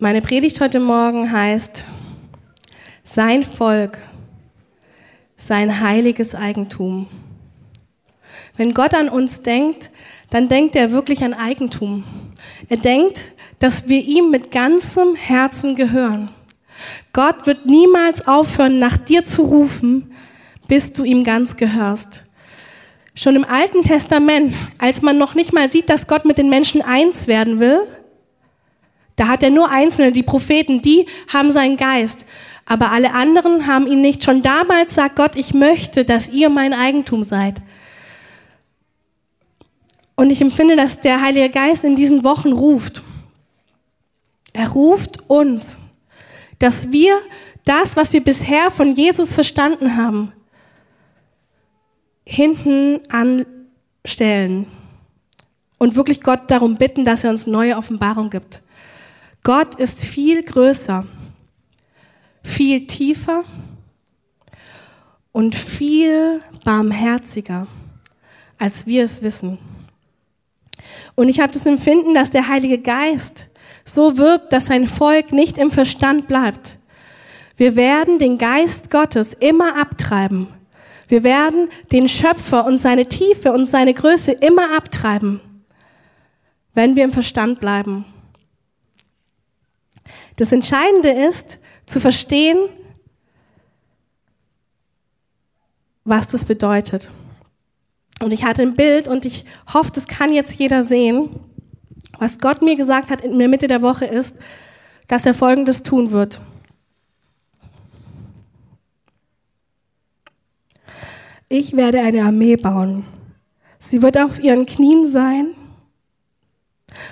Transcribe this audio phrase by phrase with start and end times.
[0.00, 1.84] Meine Predigt heute Morgen heißt
[3.02, 3.98] Sein Volk,
[5.36, 7.08] sein heiliges Eigentum.
[8.56, 9.90] Wenn Gott an uns denkt,
[10.30, 12.04] dann denkt er wirklich an Eigentum.
[12.68, 16.28] Er denkt, dass wir ihm mit ganzem Herzen gehören.
[17.12, 20.12] Gott wird niemals aufhören, nach dir zu rufen,
[20.68, 22.22] bis du ihm ganz gehörst.
[23.16, 26.82] Schon im Alten Testament, als man noch nicht mal sieht, dass Gott mit den Menschen
[26.82, 27.80] eins werden will,
[29.18, 32.24] da hat er nur Einzelne, die Propheten, die haben seinen Geist.
[32.66, 34.22] Aber alle anderen haben ihn nicht.
[34.22, 37.60] Schon damals sagt Gott, ich möchte, dass ihr mein Eigentum seid.
[40.14, 43.02] Und ich empfinde, dass der Heilige Geist in diesen Wochen ruft.
[44.52, 45.66] Er ruft uns,
[46.60, 47.18] dass wir
[47.64, 50.32] das, was wir bisher von Jesus verstanden haben,
[52.24, 54.66] hinten anstellen
[55.78, 58.62] und wirklich Gott darum bitten, dass er uns neue Offenbarung gibt.
[59.48, 61.06] Gott ist viel größer,
[62.42, 63.44] viel tiefer
[65.32, 67.66] und viel barmherziger,
[68.58, 69.56] als wir es wissen.
[71.14, 73.46] Und ich habe das Empfinden, dass der Heilige Geist
[73.84, 76.76] so wirbt, dass sein Volk nicht im Verstand bleibt.
[77.56, 80.48] Wir werden den Geist Gottes immer abtreiben.
[81.08, 85.40] Wir werden den Schöpfer und seine Tiefe und seine Größe immer abtreiben,
[86.74, 88.04] wenn wir im Verstand bleiben.
[90.38, 92.58] Das Entscheidende ist, zu verstehen,
[96.04, 97.10] was das bedeutet.
[98.20, 101.40] Und ich hatte ein Bild und ich hoffe, das kann jetzt jeder sehen.
[102.20, 104.36] Was Gott mir gesagt hat in der Mitte der Woche ist,
[105.08, 106.40] dass er Folgendes tun wird.
[111.48, 113.04] Ich werde eine Armee bauen.
[113.80, 115.48] Sie wird auf ihren Knien sein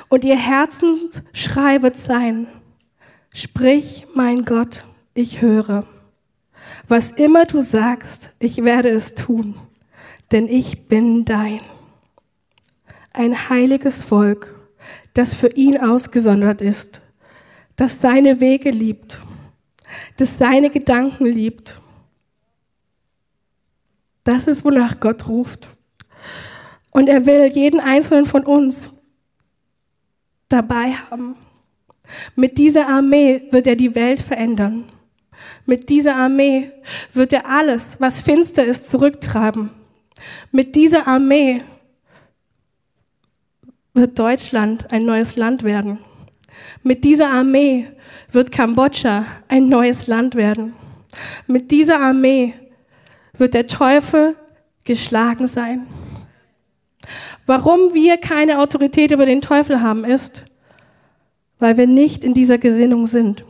[0.09, 2.47] und ihr Herzensschrei wird sein,
[3.37, 5.87] Sprich, mein Gott, ich höre.
[6.89, 9.57] Was immer du sagst, ich werde es tun,
[10.33, 11.61] denn ich bin dein.
[13.13, 14.59] Ein heiliges Volk,
[15.13, 17.03] das für ihn ausgesondert ist,
[17.77, 19.19] das seine Wege liebt,
[20.17, 21.83] das seine Gedanken liebt.
[24.25, 25.69] Das ist, wonach Gott ruft.
[26.91, 28.89] Und er will jeden einzelnen von uns
[30.49, 31.37] dabei haben.
[32.35, 34.85] Mit dieser Armee wird er die Welt verändern.
[35.65, 36.71] Mit dieser Armee
[37.13, 39.71] wird er alles, was finster ist, zurücktreiben.
[40.51, 41.59] Mit dieser Armee
[43.95, 45.99] wird Deutschland ein neues Land werden.
[46.83, 47.89] Mit dieser Armee
[48.31, 50.75] wird Kambodscha ein neues Land werden.
[51.47, 52.55] Mit dieser Armee
[53.33, 54.37] wird der Teufel
[54.85, 55.87] geschlagen sein.
[57.47, 60.45] Warum wir keine Autorität über den Teufel haben, ist,
[61.59, 63.45] weil wir nicht in dieser Gesinnung sind.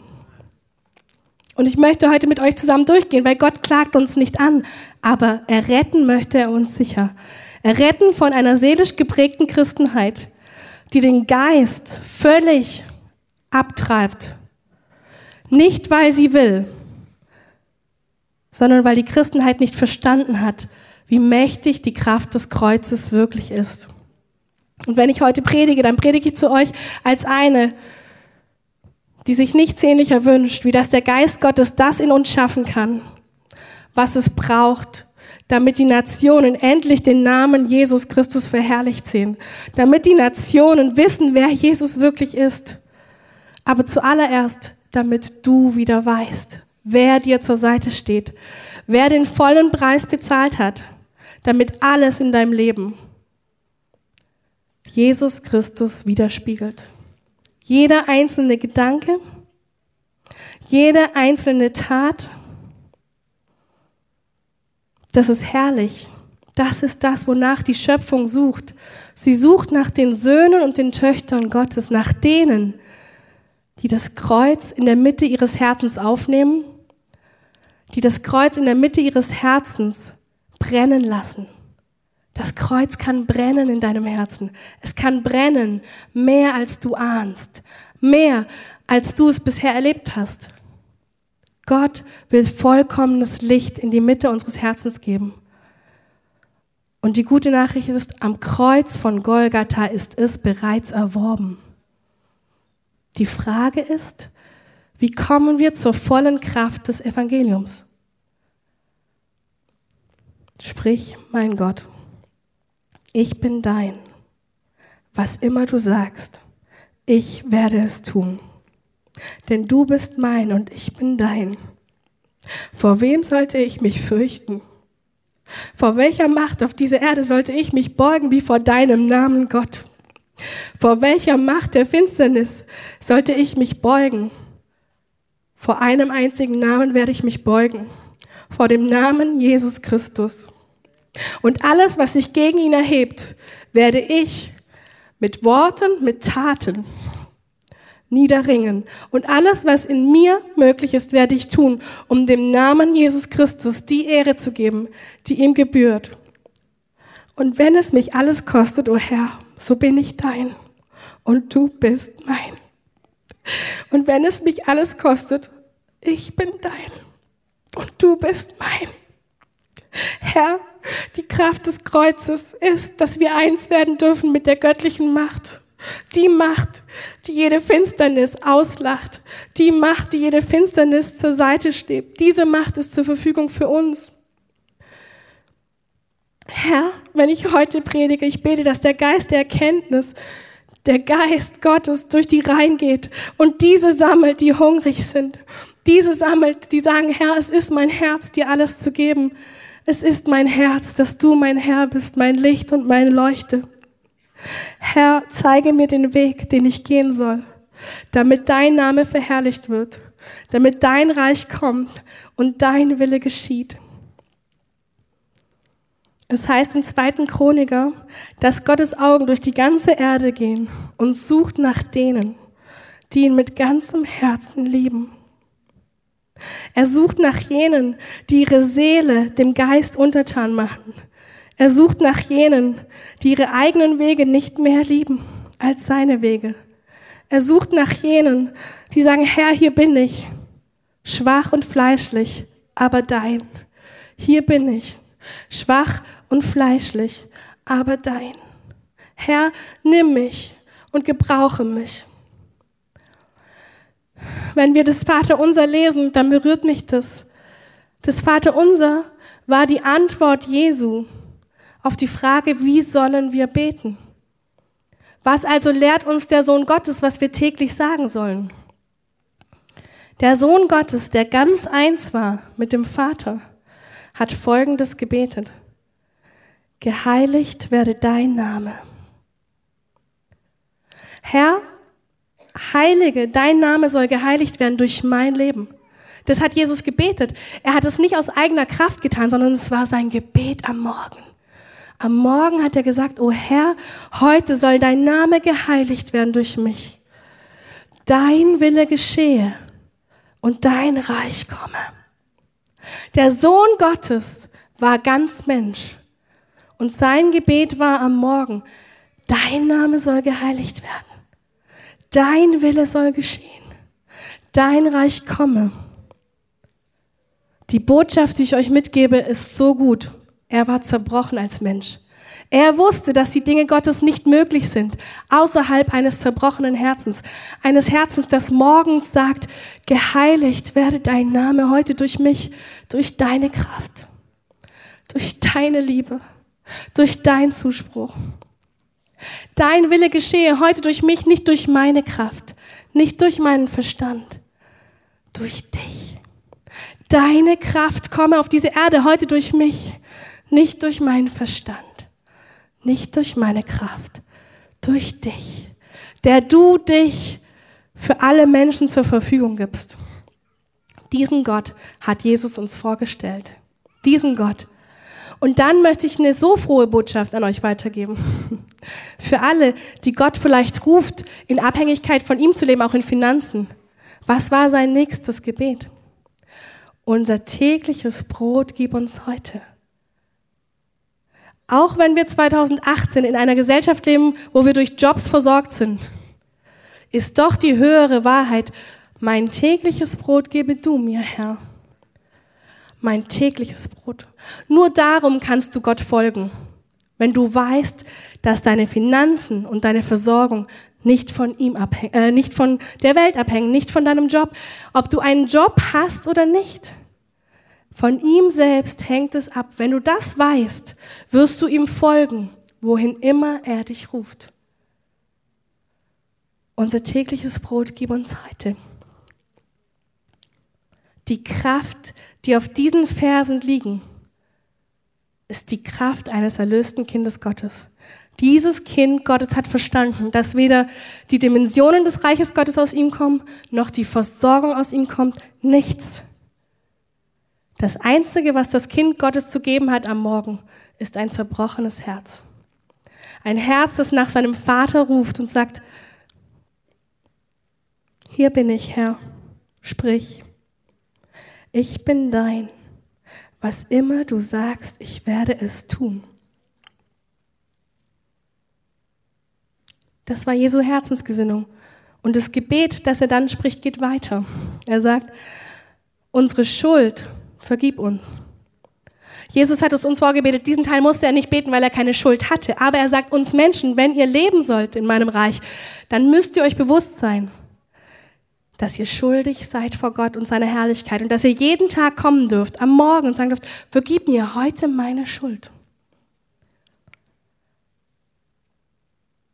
[1.55, 4.63] Und ich möchte heute mit euch zusammen durchgehen, weil Gott klagt uns nicht an,
[5.01, 7.15] aber erretten möchte er uns sicher.
[7.63, 10.29] Erretten von einer seelisch geprägten Christenheit,
[10.93, 12.85] die den Geist völlig
[13.51, 14.37] abtreibt.
[15.49, 16.67] Nicht, weil sie will,
[18.51, 20.69] sondern weil die Christenheit nicht verstanden hat,
[21.07, 23.89] wie mächtig die Kraft des Kreuzes wirklich ist.
[24.87, 26.71] Und wenn ich heute predige, dann predige ich zu euch
[27.03, 27.73] als eine,
[29.27, 33.01] die sich nichts sehnlicher wünscht, wie dass der Geist Gottes das in uns schaffen kann,
[33.95, 35.07] was es braucht,
[35.49, 39.37] damit die Nationen endlich den Namen Jesus Christus verherrlicht sehen,
[39.75, 42.79] damit die Nationen wissen, wer Jesus wirklich ist.
[43.65, 48.33] Aber zuallererst, damit du wieder weißt, wer dir zur Seite steht,
[48.87, 50.85] wer den vollen Preis bezahlt hat,
[51.43, 52.95] damit alles in deinem Leben
[54.85, 56.89] Jesus Christus widerspiegelt.
[57.69, 59.19] Jeder einzelne Gedanke,
[60.69, 62.31] jede einzelne Tat,
[65.13, 66.09] das ist herrlich.
[66.55, 68.73] Das ist das, wonach die Schöpfung sucht.
[69.17, 72.75] Sie sucht nach den Söhnen und den Töchtern Gottes, nach denen,
[73.83, 76.65] die das Kreuz in der Mitte ihres Herzens aufnehmen,
[77.97, 79.99] die das Kreuz in der Mitte ihres Herzens
[80.61, 81.49] brennen lassen.
[82.37, 84.51] Das Kreuz kann brennen in deinem Herzen.
[84.83, 85.81] Es kann brennen
[86.13, 87.63] mehr als du ahnst,
[88.01, 88.47] mehr
[88.87, 90.51] als du es bisher erlebt hast.
[91.65, 95.33] Gott will vollkommenes Licht in die Mitte unseres Herzens geben.
[97.01, 101.57] Und die gute Nachricht ist, am Kreuz von Golgatha ist es bereits erworben.
[103.17, 104.29] Die Frage ist,
[104.99, 107.87] wie kommen wir zur vollen Kraft des Evangeliums?
[110.63, 111.87] Sprich, mein Gott
[113.17, 113.99] ich bin dein.
[115.15, 116.41] Was immer du sagst,
[117.07, 118.39] ich werde es tun,
[119.49, 121.57] denn du bist mein und ich bin dein.
[122.75, 124.61] Vor wem sollte ich mich fürchten?
[125.75, 129.87] Vor welcher Macht auf dieser Erde sollte ich mich beugen wie vor deinem Namen Gott?
[130.79, 132.65] Vor welcher Macht der Finsternis
[133.01, 134.31] sollte ich mich beugen?
[135.55, 137.87] Vor einem einzigen Namen werde ich mich beugen.
[138.51, 140.49] Vor dem Namen Jesus Christus.
[141.43, 143.37] Und alles, was sich gegen ihn erhebt,
[143.73, 144.53] werde ich
[145.19, 146.85] mit Worten, mit Taten
[148.09, 148.85] niederringen.
[149.11, 153.85] Und alles, was in mir möglich ist, werde ich tun, um dem Namen Jesus Christus
[153.85, 154.89] die Ehre zu geben,
[155.27, 156.17] die ihm gebührt.
[157.35, 160.55] Und wenn es mich alles kostet, o oh Herr, so bin ich dein
[161.25, 162.57] und du bist mein.
[163.91, 165.51] Und wenn es mich alles kostet,
[166.01, 166.93] ich bin dein
[167.75, 168.89] und du bist mein.
[170.21, 170.61] Herr,
[171.17, 175.61] die Kraft des Kreuzes ist, dass wir eins werden dürfen mit der göttlichen Macht.
[176.15, 176.83] Die Macht,
[177.27, 179.21] die jede Finsternis auslacht.
[179.57, 182.19] Die Macht, die jede Finsternis zur Seite steht.
[182.21, 184.11] Diese Macht ist zur Verfügung für uns.
[186.49, 190.15] Herr, wenn ich heute predige, ich bete, dass der Geist der Erkenntnis,
[190.87, 195.39] der Geist Gottes durch die Reihen geht und diese sammelt, die hungrig sind.
[195.87, 199.33] Diese sammelt, die sagen, Herr, es ist mein Herz, dir alles zu geben.
[199.89, 203.63] Es ist mein Herz, dass du mein Herr bist, mein Licht und meine Leuchte.
[204.81, 207.45] Herr, zeige mir den Weg, den ich gehen soll,
[208.11, 210.01] damit dein Name verherrlicht wird,
[210.51, 212.03] damit dein Reich kommt
[212.35, 213.77] und dein Wille geschieht.
[216.27, 217.93] Es heißt im zweiten Chroniker,
[218.41, 222.35] dass Gottes Augen durch die ganze Erde gehen und sucht nach denen,
[223.13, 225.16] die ihn mit ganzem Herzen lieben.
[226.75, 227.97] Er sucht nach jenen,
[228.29, 230.95] die ihre Seele dem Geist untertan machen.
[231.57, 232.81] Er sucht nach jenen,
[233.23, 235.25] die ihre eigenen Wege nicht mehr lieben
[235.59, 236.55] als seine Wege.
[237.29, 238.53] Er sucht nach jenen,
[238.95, 240.29] die sagen, Herr, hier bin ich,
[241.03, 242.45] schwach und fleischlich,
[242.75, 243.43] aber dein.
[244.17, 244.95] Hier bin ich,
[245.51, 247.27] schwach und fleischlich,
[247.65, 248.33] aber dein.
[249.15, 249.51] Herr,
[249.83, 250.55] nimm mich
[250.93, 252.07] und gebrauche mich.
[254.55, 257.27] Wenn wir das Vaterunser lesen, dann berührt mich das.
[258.03, 259.05] Das Vaterunser
[259.47, 261.05] war die Antwort Jesu
[261.83, 263.97] auf die Frage, wie sollen wir beten?
[265.23, 268.53] Was also lehrt uns der Sohn Gottes, was wir täglich sagen sollen?
[270.21, 273.41] Der Sohn Gottes, der ganz eins war mit dem Vater,
[274.15, 275.53] hat Folgendes gebetet.
[276.81, 278.73] Geheiligt werde dein Name.
[281.23, 281.61] Herr,
[282.73, 285.69] heilige, dein Name soll geheiligt werden durch mein Leben.
[286.25, 287.35] Das hat Jesus gebetet.
[287.63, 291.19] Er hat es nicht aus eigener Kraft getan, sondern es war sein Gebet am Morgen.
[291.99, 293.77] Am Morgen hat er gesagt, O Herr,
[294.21, 296.99] heute soll dein Name geheiligt werden durch mich.
[298.05, 299.55] Dein Wille geschehe
[300.41, 301.79] und dein Reich komme.
[303.15, 304.49] Der Sohn Gottes
[304.79, 305.97] war ganz Mensch
[306.79, 308.63] und sein Gebet war am Morgen,
[309.27, 311.06] dein Name soll geheiligt werden.
[312.17, 313.45] Dein Wille soll geschehen.
[314.53, 315.71] Dein Reich komme.
[317.69, 320.13] Die Botschaft, die ich euch mitgebe, ist so gut.
[320.49, 321.99] Er war zerbrochen als Mensch.
[322.49, 324.97] Er wusste, dass die Dinge Gottes nicht möglich sind,
[325.29, 327.21] außerhalb eines zerbrochenen Herzens.
[327.63, 329.47] Eines Herzens, das morgens sagt,
[329.85, 332.51] geheiligt werde dein Name heute durch mich,
[332.89, 334.07] durch deine Kraft,
[335.13, 336.23] durch deine Liebe,
[336.95, 338.15] durch deinen Zuspruch.
[339.55, 342.55] Dein Wille geschehe heute durch mich, nicht durch meine Kraft,
[342.93, 344.41] nicht durch meinen Verstand,
[345.33, 346.19] durch dich.
[347.09, 349.93] Deine Kraft komme auf diese Erde heute durch mich,
[350.51, 352.09] nicht durch meinen Verstand,
[352.83, 354.23] nicht durch meine Kraft,
[354.81, 355.69] durch dich,
[356.25, 357.39] der du dich
[357.95, 359.97] für alle Menschen zur Verfügung gibst.
[361.13, 363.55] Diesen Gott hat Jesus uns vorgestellt.
[364.05, 364.67] Diesen Gott.
[365.39, 368.17] Und dann möchte ich eine so frohe Botschaft an euch weitergeben.
[369.19, 369.75] Für alle,
[370.05, 373.67] die Gott vielleicht ruft, in Abhängigkeit von ihm zu leben, auch in Finanzen.
[374.27, 375.91] Was war sein nächstes Gebet?
[377.05, 379.61] Unser tägliches Brot gib uns heute.
[381.69, 386.11] Auch wenn wir 2018 in einer Gesellschaft leben, wo wir durch Jobs versorgt sind,
[387.11, 388.73] ist doch die höhere Wahrheit,
[389.21, 391.59] mein tägliches Brot gebe du mir, Herr
[393.07, 394.27] mein tägliches Brot.
[394.67, 396.51] Nur darum kannst du Gott folgen,
[397.19, 398.05] wenn du weißt,
[398.43, 400.67] dass deine Finanzen und deine Versorgung
[401.05, 404.51] nicht von ihm abhängen, äh, nicht von der Welt abhängen, nicht von deinem Job,
[404.93, 406.95] ob du einen Job hast oder nicht.
[407.95, 409.75] Von ihm selbst hängt es ab.
[409.77, 410.97] Wenn du das weißt,
[411.31, 414.53] wirst du ihm folgen, wohin immer er dich ruft.
[416.75, 418.75] Unser tägliches Brot gib uns heute.
[421.29, 422.15] Die Kraft,
[422.47, 424.03] die auf diesen Versen liegen,
[425.49, 427.87] ist die Kraft eines erlösten Kindes Gottes.
[428.41, 430.87] Dieses Kind Gottes hat verstanden, dass weder
[431.31, 436.23] die Dimensionen des Reiches Gottes aus ihm kommen, noch die Versorgung aus ihm kommt, nichts.
[437.79, 440.59] Das Einzige, was das Kind Gottes zu geben hat am Morgen,
[440.99, 442.43] ist ein zerbrochenes Herz.
[443.43, 445.83] Ein Herz, das nach seinem Vater ruft und sagt,
[448.31, 449.19] hier bin ich, Herr,
[449.81, 450.43] sprich,
[451.77, 452.71] ich bin dein,
[453.61, 456.25] was immer du sagst, ich werde es tun.
[460.25, 461.67] Das war Jesu Herzensgesinnung.
[462.23, 464.47] Und das Gebet, das er dann spricht, geht weiter.
[464.87, 465.27] Er sagt,
[466.31, 467.29] unsere Schuld,
[467.59, 468.23] vergib uns.
[469.53, 472.49] Jesus hat es uns vorgebetet, diesen Teil musste er nicht beten, weil er keine Schuld
[472.49, 472.81] hatte.
[472.81, 475.61] Aber er sagt uns Menschen, wenn ihr leben sollt in meinem Reich,
[476.09, 477.51] dann müsst ihr euch bewusst sein,
[478.79, 482.49] dass ihr schuldig seid vor Gott und seiner Herrlichkeit und dass ihr jeden Tag kommen
[482.49, 485.71] dürft, am Morgen und sagen dürft, vergib mir heute meine Schuld.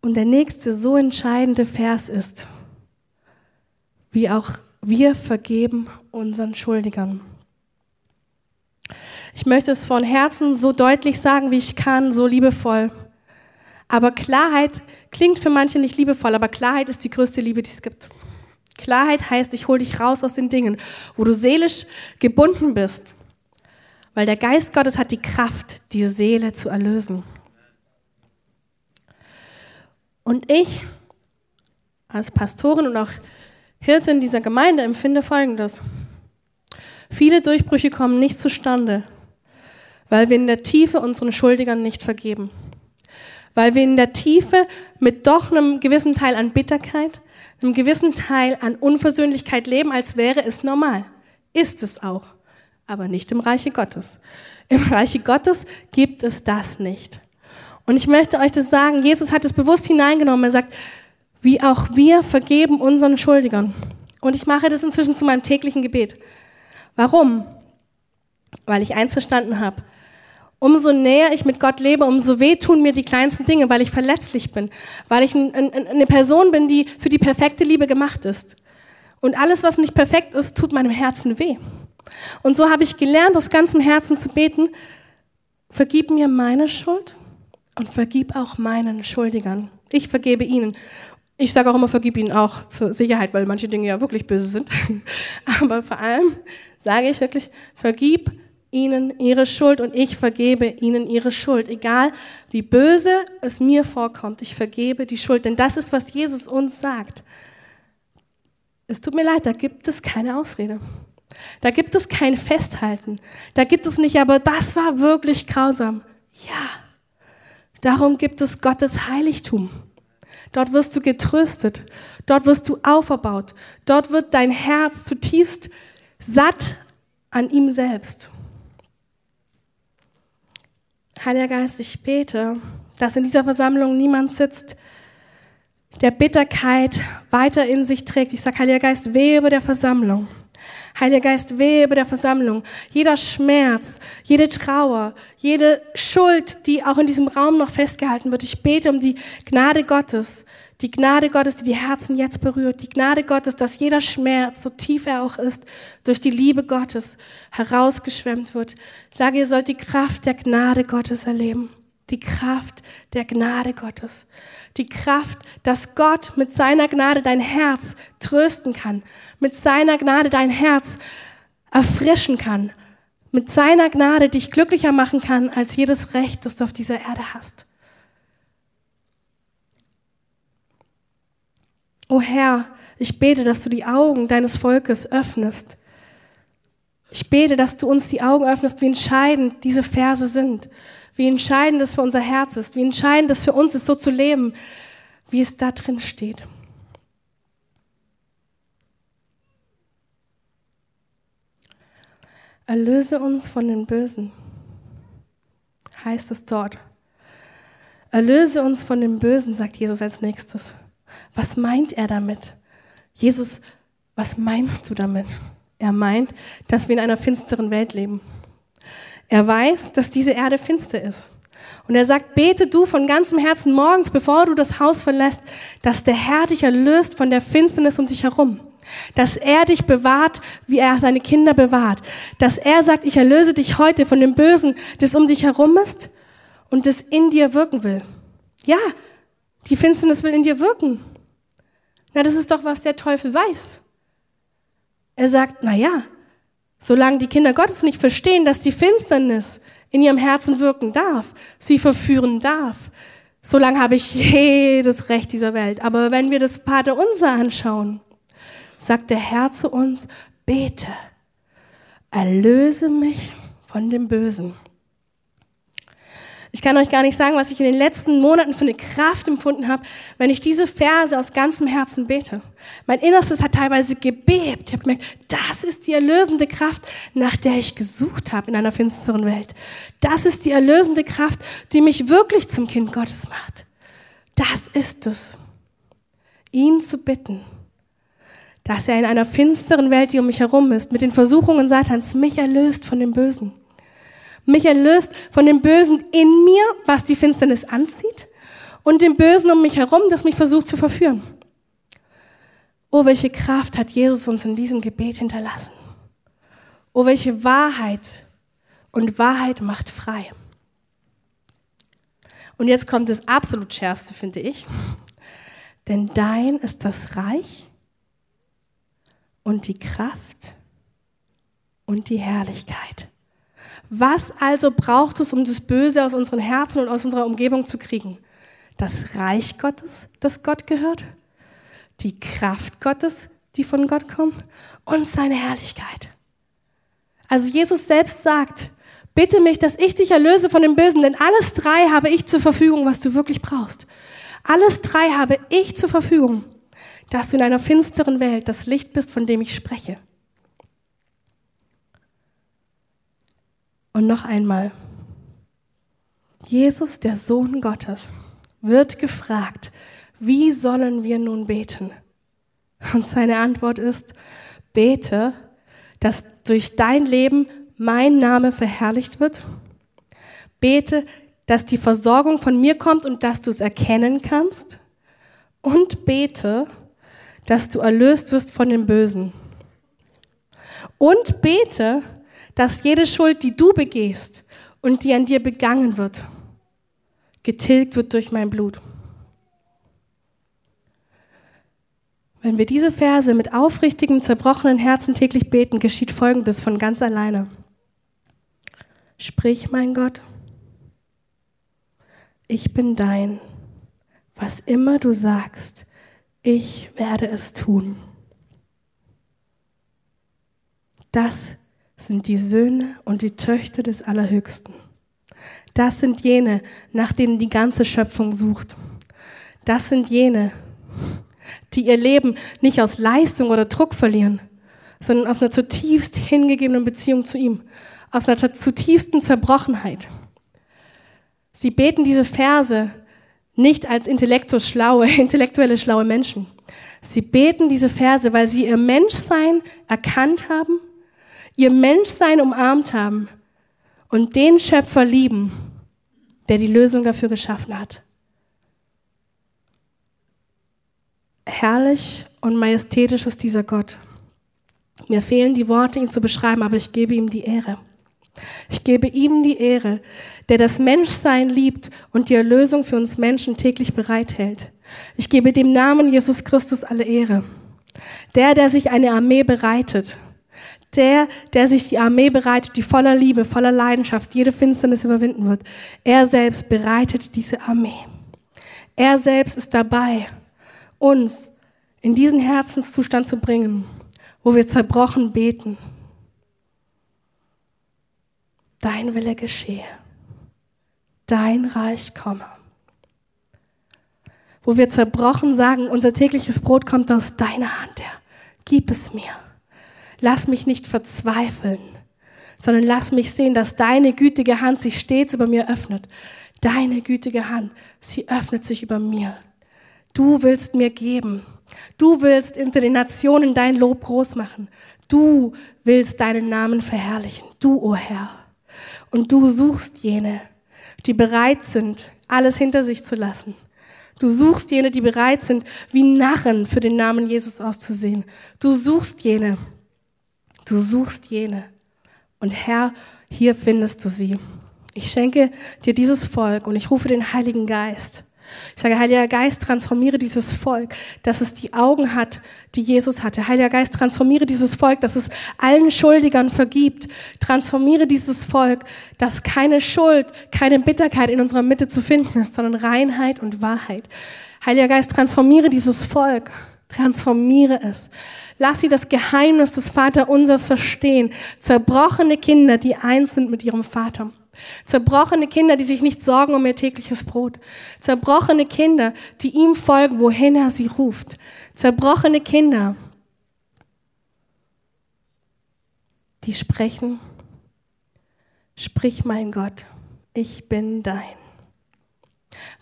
[0.00, 2.48] Und der nächste so entscheidende Vers ist,
[4.10, 4.50] wie auch
[4.80, 7.20] wir vergeben unseren Schuldigern.
[9.34, 12.90] Ich möchte es von Herzen so deutlich sagen, wie ich kann, so liebevoll.
[13.88, 17.80] Aber Klarheit klingt für manche nicht liebevoll, aber Klarheit ist die größte Liebe, die es
[17.80, 18.08] gibt.
[18.82, 20.76] Klarheit heißt, ich hole dich raus aus den Dingen,
[21.16, 21.86] wo du seelisch
[22.18, 23.14] gebunden bist.
[24.14, 27.22] Weil der Geist Gottes hat die Kraft, die Seele zu erlösen.
[30.24, 30.84] Und ich
[32.08, 33.10] als Pastorin und auch
[33.80, 35.82] Hirtin dieser Gemeinde empfinde Folgendes.
[37.10, 39.02] Viele Durchbrüche kommen nicht zustande,
[40.08, 42.50] weil wir in der Tiefe unseren Schuldigern nicht vergeben.
[43.54, 44.66] Weil wir in der Tiefe
[44.98, 47.20] mit doch einem gewissen Teil an Bitterkeit,
[47.62, 51.04] einem gewissen Teil an Unversöhnlichkeit leben, als wäre es normal.
[51.52, 52.24] Ist es auch,
[52.86, 54.18] aber nicht im Reiche Gottes.
[54.68, 57.20] Im Reiche Gottes gibt es das nicht.
[57.84, 60.44] Und ich möchte euch das sagen, Jesus hat es bewusst hineingenommen.
[60.44, 60.74] Er sagt,
[61.40, 63.74] wie auch wir vergeben unseren Schuldigern.
[64.20, 66.16] Und ich mache das inzwischen zu meinem täglichen Gebet.
[66.94, 67.44] Warum?
[68.66, 69.82] Weil ich eins verstanden habe.
[70.62, 73.90] Umso näher ich mit Gott lebe, umso weh tun mir die kleinsten Dinge, weil ich
[73.90, 74.70] verletzlich bin,
[75.08, 78.54] weil ich ein, ein, eine Person bin, die für die perfekte Liebe gemacht ist.
[79.18, 81.56] Und alles, was nicht perfekt ist, tut meinem Herzen weh.
[82.42, 84.68] Und so habe ich gelernt, aus ganzem Herzen zu beten,
[85.68, 87.16] vergib mir meine Schuld
[87.76, 89.68] und vergib auch meinen Schuldigern.
[89.90, 90.76] Ich vergebe ihnen.
[91.38, 94.46] Ich sage auch immer, vergib ihnen auch zur Sicherheit, weil manche Dinge ja wirklich böse
[94.46, 94.68] sind.
[95.60, 96.36] Aber vor allem
[96.78, 98.30] sage ich wirklich, vergib
[98.72, 101.68] ihnen ihre Schuld und ich vergebe ihnen ihre Schuld.
[101.68, 102.12] Egal
[102.50, 105.44] wie böse es mir vorkommt, ich vergebe die Schuld.
[105.44, 107.22] Denn das ist, was Jesus uns sagt.
[108.88, 110.80] Es tut mir leid, da gibt es keine Ausrede.
[111.60, 113.20] Da gibt es kein Festhalten.
[113.54, 116.02] Da gibt es nicht, aber das war wirklich grausam.
[116.32, 116.82] Ja,
[117.82, 119.68] Darum gibt es Gottes Heiligtum.
[120.52, 121.82] Dort wirst du getröstet.
[122.26, 123.54] Dort wirst du auferbaut.
[123.84, 125.68] Dort wird dein Herz zutiefst
[126.20, 126.76] satt
[127.30, 128.30] an ihm selbst.
[131.24, 132.56] Heiliger Geist, ich bete,
[132.98, 134.76] dass in dieser Versammlung niemand sitzt,
[136.00, 137.00] der Bitterkeit
[137.30, 138.32] weiter in sich trägt.
[138.32, 140.26] Ich sage, Heiliger Geist, wehe über der Versammlung.
[140.98, 142.62] Heiliger Geist, wehe über der Versammlung.
[142.90, 148.42] Jeder Schmerz, jede Trauer, jede Schuld, die auch in diesem Raum noch festgehalten wird.
[148.42, 150.44] Ich bete um die Gnade Gottes.
[150.82, 152.82] Die Gnade Gottes, die die Herzen jetzt berührt.
[152.82, 155.64] Die Gnade Gottes, dass jeder Schmerz, so tief er auch ist,
[156.02, 157.16] durch die Liebe Gottes
[157.52, 158.74] herausgeschwemmt wird.
[159.12, 161.70] Ich sage, ihr sollt die Kraft der Gnade Gottes erleben.
[162.10, 164.26] Die Kraft der Gnade Gottes.
[164.76, 169.04] Die Kraft, dass Gott mit seiner Gnade dein Herz trösten kann.
[169.38, 170.98] Mit seiner Gnade dein Herz
[171.70, 172.72] erfrischen kann.
[173.30, 177.34] Mit seiner Gnade dich glücklicher machen kann als jedes Recht, das du auf dieser Erde
[177.34, 177.66] hast.
[182.12, 182.66] O Herr,
[182.98, 185.78] ich bete, dass du die Augen deines Volkes öffnest.
[187.10, 190.68] Ich bete, dass du uns die Augen öffnest, wie entscheidend diese Verse sind
[191.14, 194.10] wie entscheidend es für unser Herz ist, wie entscheidend es für uns ist, so zu
[194.10, 194.54] leben,
[195.30, 196.42] wie es da drin steht.
[202.66, 204.32] Erlöse uns von den Bösen,
[206.04, 206.78] heißt es dort.
[208.10, 210.74] Erlöse uns von den Bösen, sagt Jesus als nächstes.
[211.34, 212.54] Was meint er damit?
[213.14, 213.60] Jesus,
[214.14, 215.26] was meinst du damit?
[215.78, 216.32] Er meint,
[216.68, 218.20] dass wir in einer finsteren Welt leben.
[219.28, 221.30] Er weiß, dass diese Erde finster ist.
[221.88, 225.40] Und er sagt, bete du von ganzem Herzen morgens, bevor du das Haus verlässt,
[225.80, 228.60] dass der Herr dich erlöst von der Finsternis um dich herum.
[229.14, 232.00] Dass er dich bewahrt, wie er seine Kinder bewahrt.
[232.38, 236.10] Dass er sagt, ich erlöse dich heute von dem Bösen, das um dich herum ist
[236.68, 238.02] und das in dir wirken will.
[238.64, 238.78] Ja,
[239.68, 241.04] die Finsternis will in dir wirken.
[242.14, 243.80] Na, das ist doch, was der Teufel weiß.
[245.16, 246.04] Er sagt, na ja,
[246.78, 251.78] solange die Kinder Gottes nicht verstehen, dass die Finsternis in ihrem Herzen wirken darf, sie
[251.78, 252.90] verführen darf,
[253.42, 255.82] solange habe ich jedes Recht dieser Welt.
[255.82, 258.00] Aber wenn wir das Pater Unser anschauen,
[258.78, 260.08] sagt der Herr zu uns,
[260.44, 260.88] bete,
[262.10, 263.32] erlöse mich
[263.66, 264.54] von dem Bösen.
[266.54, 269.26] Ich kann euch gar nicht sagen, was ich in den letzten Monaten für eine Kraft
[269.26, 269.82] empfunden habe,
[270.18, 272.42] wenn ich diese Verse aus ganzem Herzen bete.
[272.86, 274.68] Mein Innerstes hat teilweise gebebt.
[274.68, 276.82] Ich habe gemerkt, das ist die erlösende Kraft,
[277.14, 279.54] nach der ich gesucht habe in einer finsteren Welt.
[280.00, 281.40] Das ist die erlösende Kraft,
[281.72, 283.64] die mich wirklich zum Kind Gottes macht.
[284.34, 285.38] Das ist es.
[286.50, 287.40] Ihn zu bitten,
[288.62, 292.12] dass er in einer finsteren Welt, die um mich herum ist, mit den Versuchungen Satans
[292.12, 293.52] mich erlöst von dem Bösen
[294.44, 298.28] mich erlöst von dem Bösen in mir, was die Finsternis anzieht,
[298.82, 301.22] und dem Bösen um mich herum, das mich versucht zu verführen.
[302.90, 305.72] Oh, welche Kraft hat Jesus uns in diesem Gebet hinterlassen.
[306.92, 308.26] Oh, welche Wahrheit.
[308.90, 310.30] Und Wahrheit macht frei.
[312.58, 314.66] Und jetzt kommt das absolut Schärfste, finde ich.
[315.88, 317.70] Denn dein ist das Reich
[319.42, 320.54] und die Kraft
[321.86, 323.08] und die Herrlichkeit
[323.94, 327.76] was also braucht es, um das Böse aus unseren Herzen und aus unserer Umgebung zu
[327.76, 328.16] kriegen?
[328.78, 331.04] Das Reich Gottes, das Gott gehört,
[332.00, 334.46] die Kraft Gottes, die von Gott kommt,
[334.86, 336.08] und seine Herrlichkeit.
[337.28, 338.70] Also Jesus selbst sagt,
[339.14, 342.40] bitte mich, dass ich dich erlöse von dem Bösen, denn alles drei habe ich zur
[342.40, 343.86] Verfügung, was du wirklich brauchst.
[344.42, 346.44] Alles drei habe ich zur Verfügung,
[347.10, 349.98] dass du in einer finsteren Welt das Licht bist, von dem ich spreche.
[353.92, 354.72] Und noch einmal,
[356.46, 358.08] Jesus, der Sohn Gottes,
[358.60, 359.72] wird gefragt,
[360.18, 361.90] wie sollen wir nun beten?
[362.94, 364.12] Und seine Antwort ist,
[364.72, 365.34] bete,
[366.00, 369.44] dass durch dein Leben mein Name verherrlicht wird.
[370.60, 371.04] Bete,
[371.46, 374.78] dass die Versorgung von mir kommt und dass du es erkennen kannst.
[375.60, 376.66] Und bete,
[377.46, 379.32] dass du erlöst wirst von dem Bösen.
[380.98, 382.02] Und bete,
[382.54, 384.44] dass jede Schuld, die du begehst
[384.80, 386.24] und die an dir begangen wird,
[387.42, 388.80] getilgt wird durch mein Blut.
[392.42, 397.48] Wenn wir diese Verse mit aufrichtigem, zerbrochenen Herzen täglich beten, geschieht Folgendes von ganz alleine.
[399.16, 400.22] Sprich, mein Gott,
[402.48, 403.40] ich bin dein.
[404.34, 405.86] Was immer du sagst,
[406.42, 407.96] ich werde es tun.
[411.12, 411.56] Das
[412.06, 414.74] sind die Söhne und die Töchter des Allerhöchsten.
[415.74, 416.62] Das sind jene,
[416.92, 418.76] nach denen die ganze Schöpfung sucht.
[419.64, 420.52] Das sind jene,
[421.74, 424.40] die ihr Leben nicht aus Leistung oder Druck verlieren,
[425.00, 427.62] sondern aus einer zutiefst hingegebenen Beziehung zu ihm,
[428.10, 430.08] aus einer zutiefsten Zerbrochenheit.
[431.52, 432.90] Sie beten diese Verse
[433.54, 434.06] nicht als
[434.68, 436.46] schlaue, intellektuelle schlaue Menschen.
[437.00, 440.80] Sie beten diese Verse, weil sie ihr Menschsein erkannt haben
[441.56, 443.28] ihr Menschsein umarmt haben
[444.08, 445.52] und den Schöpfer lieben,
[446.48, 448.02] der die Lösung dafür geschaffen hat.
[451.44, 453.98] Herrlich und majestätisch ist dieser Gott.
[455.08, 457.78] Mir fehlen die Worte, ihn zu beschreiben, aber ich gebe ihm die Ehre.
[458.70, 460.00] Ich gebe ihm die Ehre,
[460.48, 464.70] der das Menschsein liebt und die Erlösung für uns Menschen täglich bereithält.
[465.16, 467.44] Ich gebe dem Namen Jesus Christus alle Ehre.
[468.34, 470.16] Der, der sich eine Armee bereitet,
[470.96, 475.62] der, der sich die Armee bereitet, die voller Liebe, voller Leidenschaft jede Finsternis überwinden wird.
[476.04, 478.06] Er selbst bereitet diese Armee.
[478.94, 480.26] Er selbst ist dabei,
[480.98, 481.50] uns
[482.02, 483.84] in diesen Herzenszustand zu bringen,
[484.42, 485.78] wo wir zerbrochen beten.
[488.80, 489.84] Dein Wille geschehe.
[491.26, 492.44] Dein Reich komme.
[494.64, 498.20] Wo wir zerbrochen sagen, unser tägliches Brot kommt aus deiner Hand, Herr.
[498.64, 499.32] Gib es mir.
[500.22, 501.80] Lass mich nicht verzweifeln,
[502.62, 506.08] sondern lass mich sehen, dass deine gütige Hand sich stets über mir öffnet.
[506.60, 509.36] Deine gütige Hand, sie öffnet sich über mir.
[510.14, 511.42] Du willst mir geben.
[511.98, 514.68] Du willst unter den Nationen dein Lob groß machen.
[515.08, 517.48] Du willst deinen Namen verherrlichen.
[517.58, 518.30] Du, o oh Herr.
[519.10, 520.40] Und du suchst jene,
[521.04, 523.56] die bereit sind, alles hinter sich zu lassen.
[524.20, 528.22] Du suchst jene, die bereit sind, wie Narren für den Namen Jesus auszusehen.
[528.60, 529.58] Du suchst jene.
[530.64, 531.64] Du suchst jene.
[532.40, 532.92] Und Herr,
[533.30, 534.38] hier findest du sie.
[534.94, 535.50] Ich schenke
[535.84, 538.24] dir dieses Volk und ich rufe den Heiligen Geist.
[538.76, 542.40] Ich sage, Heiliger Geist, transformiere dieses Volk, dass es die Augen hat,
[542.74, 543.48] die Jesus hatte.
[543.48, 547.08] Heiliger Geist, transformiere dieses Volk, dass es allen Schuldigern vergibt.
[547.40, 548.84] Transformiere dieses Volk,
[549.18, 554.08] dass keine Schuld, keine Bitterkeit in unserer Mitte zu finden ist, sondern Reinheit und Wahrheit.
[554.64, 556.50] Heiliger Geist, transformiere dieses Volk.
[556.88, 558.10] Transformiere es.
[558.62, 561.32] Lass sie das Geheimnis des Vaterunsers verstehen.
[561.58, 564.30] Zerbrochene Kinder, die eins sind mit ihrem Vater.
[564.84, 567.58] Zerbrochene Kinder, die sich nicht sorgen um ihr tägliches Brot.
[567.98, 571.38] Zerbrochene Kinder, die ihm folgen, wohin er sie ruft.
[571.74, 572.94] Zerbrochene Kinder,
[576.44, 577.18] die sprechen,
[578.76, 579.86] sprich mein Gott,
[580.34, 581.36] ich bin dein.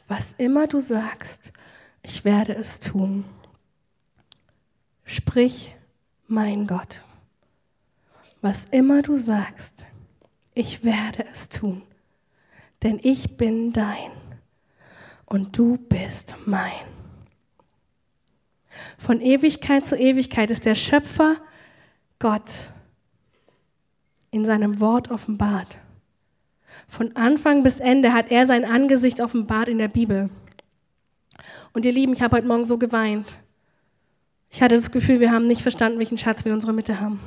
[0.08, 1.54] Was immer du sagst,
[2.02, 3.24] ich werde es tun.
[5.10, 5.74] Sprich
[6.28, 7.02] mein Gott.
[8.42, 9.84] Was immer du sagst,
[10.54, 11.82] ich werde es tun,
[12.84, 14.12] denn ich bin dein
[15.26, 16.70] und du bist mein.
[18.98, 21.34] Von Ewigkeit zu Ewigkeit ist der Schöpfer
[22.20, 22.70] Gott
[24.30, 25.78] in seinem Wort offenbart.
[26.86, 30.30] Von Anfang bis Ende hat er sein Angesicht offenbart in der Bibel.
[31.72, 33.40] Und ihr Lieben, ich habe heute Morgen so geweint.
[34.50, 37.20] Ich hatte das Gefühl, wir haben nicht verstanden, welchen Schatz wir in unserer Mitte haben.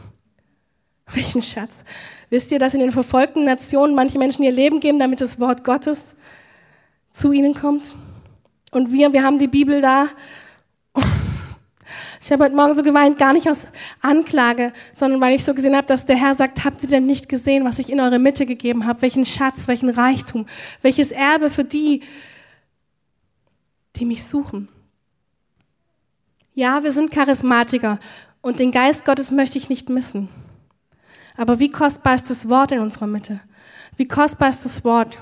[1.13, 1.83] Welchen Schatz.
[2.29, 5.63] Wisst ihr, dass in den verfolgten Nationen manche Menschen ihr Leben geben, damit das Wort
[5.63, 6.15] Gottes
[7.11, 7.95] zu ihnen kommt?
[8.71, 10.07] Und wir, wir haben die Bibel da.
[12.19, 13.67] Ich habe heute Morgen so geweint, gar nicht aus
[14.01, 17.27] Anklage, sondern weil ich so gesehen habe, dass der Herr sagt, habt ihr denn nicht
[17.27, 19.01] gesehen, was ich in eure Mitte gegeben habe?
[19.01, 20.45] Welchen Schatz, welchen Reichtum,
[20.81, 22.01] welches Erbe für die,
[23.97, 24.69] die mich suchen.
[26.55, 27.99] Ja, wir sind Charismatiker
[28.41, 30.29] und den Geist Gottes möchte ich nicht missen.
[31.35, 33.39] Aber wie kostbar ist das Wort in unserer Mitte?
[33.97, 35.17] Wie kostbar ist das Wort?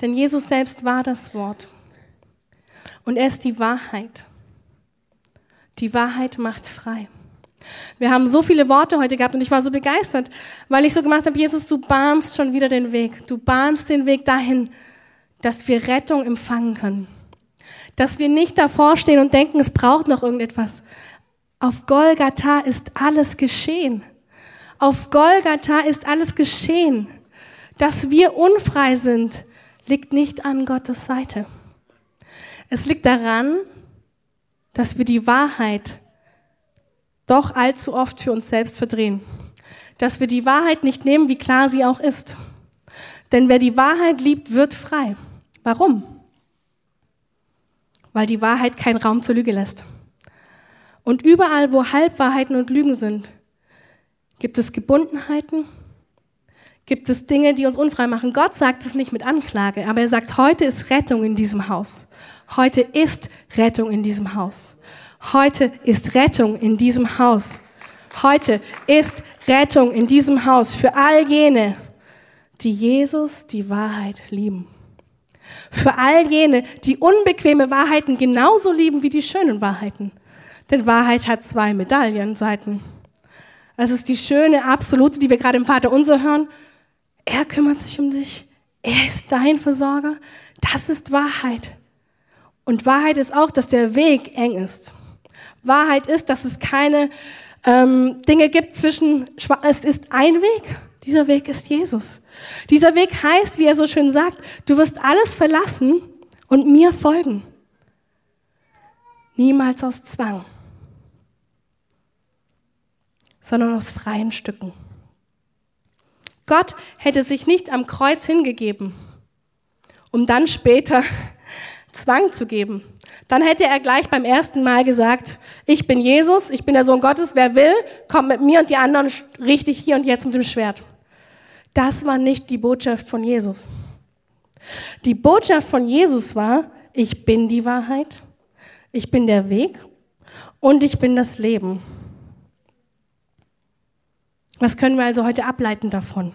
[0.00, 1.66] Denn Jesus selbst war das Wort.
[3.04, 4.26] Und er ist die Wahrheit.
[5.78, 7.08] Die Wahrheit macht frei.
[7.98, 10.30] Wir haben so viele Worte heute gehabt und ich war so begeistert,
[10.68, 13.26] weil ich so gemacht habe, Jesus, du bahnst schon wieder den Weg.
[13.26, 14.70] Du bahnst den Weg dahin,
[15.40, 17.21] dass wir Rettung empfangen können.
[17.96, 20.82] Dass wir nicht davor stehen und denken, es braucht noch irgendetwas.
[21.60, 24.02] Auf Golgatha ist alles geschehen.
[24.78, 27.06] Auf Golgatha ist alles geschehen.
[27.78, 29.44] Dass wir unfrei sind,
[29.86, 31.46] liegt nicht an Gottes Seite.
[32.68, 33.58] Es liegt daran,
[34.72, 36.00] dass wir die Wahrheit
[37.26, 39.20] doch allzu oft für uns selbst verdrehen.
[39.98, 42.36] Dass wir die Wahrheit nicht nehmen, wie klar sie auch ist.
[43.30, 45.16] Denn wer die Wahrheit liebt, wird frei.
[45.62, 46.11] Warum?
[48.12, 49.84] Weil die Wahrheit keinen Raum zur Lüge lässt.
[51.02, 53.32] Und überall, wo Halbwahrheiten und Lügen sind,
[54.42, 55.66] Gibt es Gebundenheiten?
[56.84, 58.32] Gibt es Dinge, die uns unfrei machen?
[58.32, 62.08] Gott sagt es nicht mit Anklage, aber er sagt, heute ist Rettung in diesem Haus.
[62.56, 64.74] Heute ist Rettung in diesem Haus.
[65.32, 67.60] Heute ist Rettung in diesem Haus.
[68.20, 71.76] Heute ist Rettung in diesem Haus für all jene,
[72.62, 74.66] die Jesus die Wahrheit lieben.
[75.70, 80.12] Für all jene, die unbequeme Wahrheiten genauso lieben wie die schönen Wahrheiten.
[80.70, 82.80] Denn Wahrheit hat zwei Medaillenseiten.
[83.76, 86.48] Das ist die schöne Absolute, die wir gerade im Vater unser hören.
[87.24, 88.46] Er kümmert sich um dich.
[88.82, 90.16] Er ist dein Versorger.
[90.72, 91.76] Das ist Wahrheit.
[92.64, 94.94] Und Wahrheit ist auch, dass der Weg eng ist.
[95.62, 97.10] Wahrheit ist, dass es keine
[97.64, 99.24] ähm, Dinge gibt zwischen,
[99.62, 100.62] es ist ein Weg.
[101.04, 102.20] Dieser Weg ist Jesus.
[102.70, 106.02] Dieser Weg heißt, wie er so schön sagt, du wirst alles verlassen
[106.48, 107.42] und mir folgen.
[109.36, 110.44] Niemals aus Zwang
[113.42, 114.72] sondern aus freien Stücken.
[116.46, 118.94] Gott hätte sich nicht am Kreuz hingegeben,
[120.10, 121.02] um dann später
[121.92, 122.82] Zwang zu geben.
[123.28, 127.00] Dann hätte er gleich beim ersten Mal gesagt, ich bin Jesus, ich bin der Sohn
[127.00, 127.72] Gottes, wer will,
[128.08, 130.82] kommt mit mir und die anderen richtig hier und jetzt mit dem Schwert.
[131.74, 133.68] Das war nicht die Botschaft von Jesus.
[135.04, 138.22] Die Botschaft von Jesus war, ich bin die Wahrheit,
[138.92, 139.84] ich bin der Weg
[140.60, 141.82] und ich bin das Leben.
[144.58, 146.32] Was können wir also heute ableiten davon?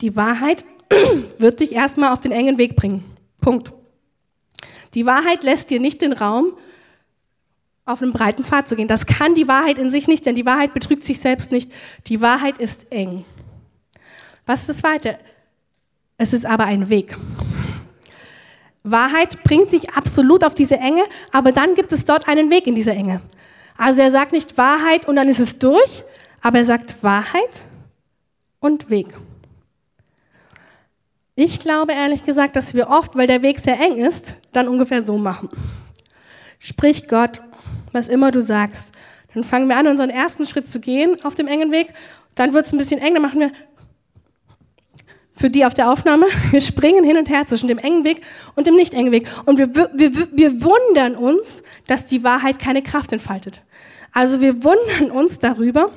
[0.00, 0.64] Die Wahrheit
[1.38, 3.04] wird dich erstmal auf den engen Weg bringen.
[3.40, 3.72] Punkt.
[4.94, 6.56] Die Wahrheit lässt dir nicht den Raum,
[7.86, 8.88] auf einen breiten Pfad zu gehen.
[8.88, 11.72] Das kann die Wahrheit in sich nicht, denn die Wahrheit betrügt sich selbst nicht.
[12.06, 13.24] Die Wahrheit ist eng.
[14.46, 15.18] Was ist das Zweite?
[16.16, 17.16] Es ist aber ein Weg.
[18.82, 22.74] Wahrheit bringt dich absolut auf diese Enge, aber dann gibt es dort einen Weg in
[22.74, 23.20] dieser Enge.
[23.76, 26.04] Also er sagt nicht Wahrheit und dann ist es durch,
[26.42, 27.64] aber er sagt Wahrheit
[28.60, 29.08] und Weg.
[31.34, 35.04] Ich glaube ehrlich gesagt, dass wir oft, weil der Weg sehr eng ist, dann ungefähr
[35.04, 35.48] so machen.
[36.60, 37.42] Sprich Gott,
[37.94, 38.90] was immer du sagst.
[39.32, 41.92] Dann fangen wir an, unseren ersten Schritt zu gehen auf dem engen Weg.
[42.34, 43.52] Dann wird es ein bisschen eng, dann machen wir
[45.36, 48.20] für die auf der Aufnahme, wir springen hin und her zwischen dem engen Weg
[48.54, 49.28] und dem nicht engen Weg.
[49.46, 53.62] Und wir, wir, wir wundern uns, dass die Wahrheit keine Kraft entfaltet.
[54.12, 55.90] Also wir wundern uns darüber,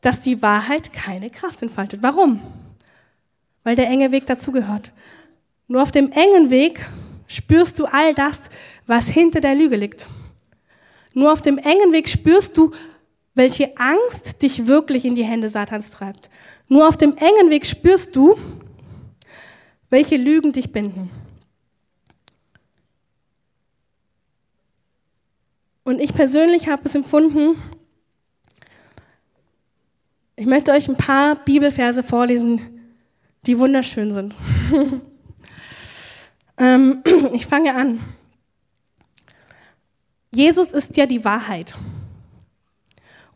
[0.00, 2.00] dass die Wahrheit keine Kraft entfaltet.
[2.02, 2.40] Warum?
[3.68, 4.92] weil der enge Weg dazugehört.
[5.66, 6.86] Nur auf dem engen Weg
[7.26, 8.44] spürst du all das,
[8.86, 10.08] was hinter der Lüge liegt.
[11.18, 12.70] Nur auf dem engen Weg spürst du,
[13.34, 16.30] welche Angst dich wirklich in die Hände Satans treibt.
[16.68, 18.38] Nur auf dem engen Weg spürst du,
[19.90, 21.10] welche Lügen dich binden.
[25.82, 27.60] Und ich persönlich habe es empfunden,
[30.36, 32.60] ich möchte euch ein paar Bibelverse vorlesen,
[33.44, 34.36] die wunderschön sind.
[36.58, 37.02] ähm,
[37.32, 38.17] ich fange an.
[40.30, 41.74] Jesus ist ja die Wahrheit.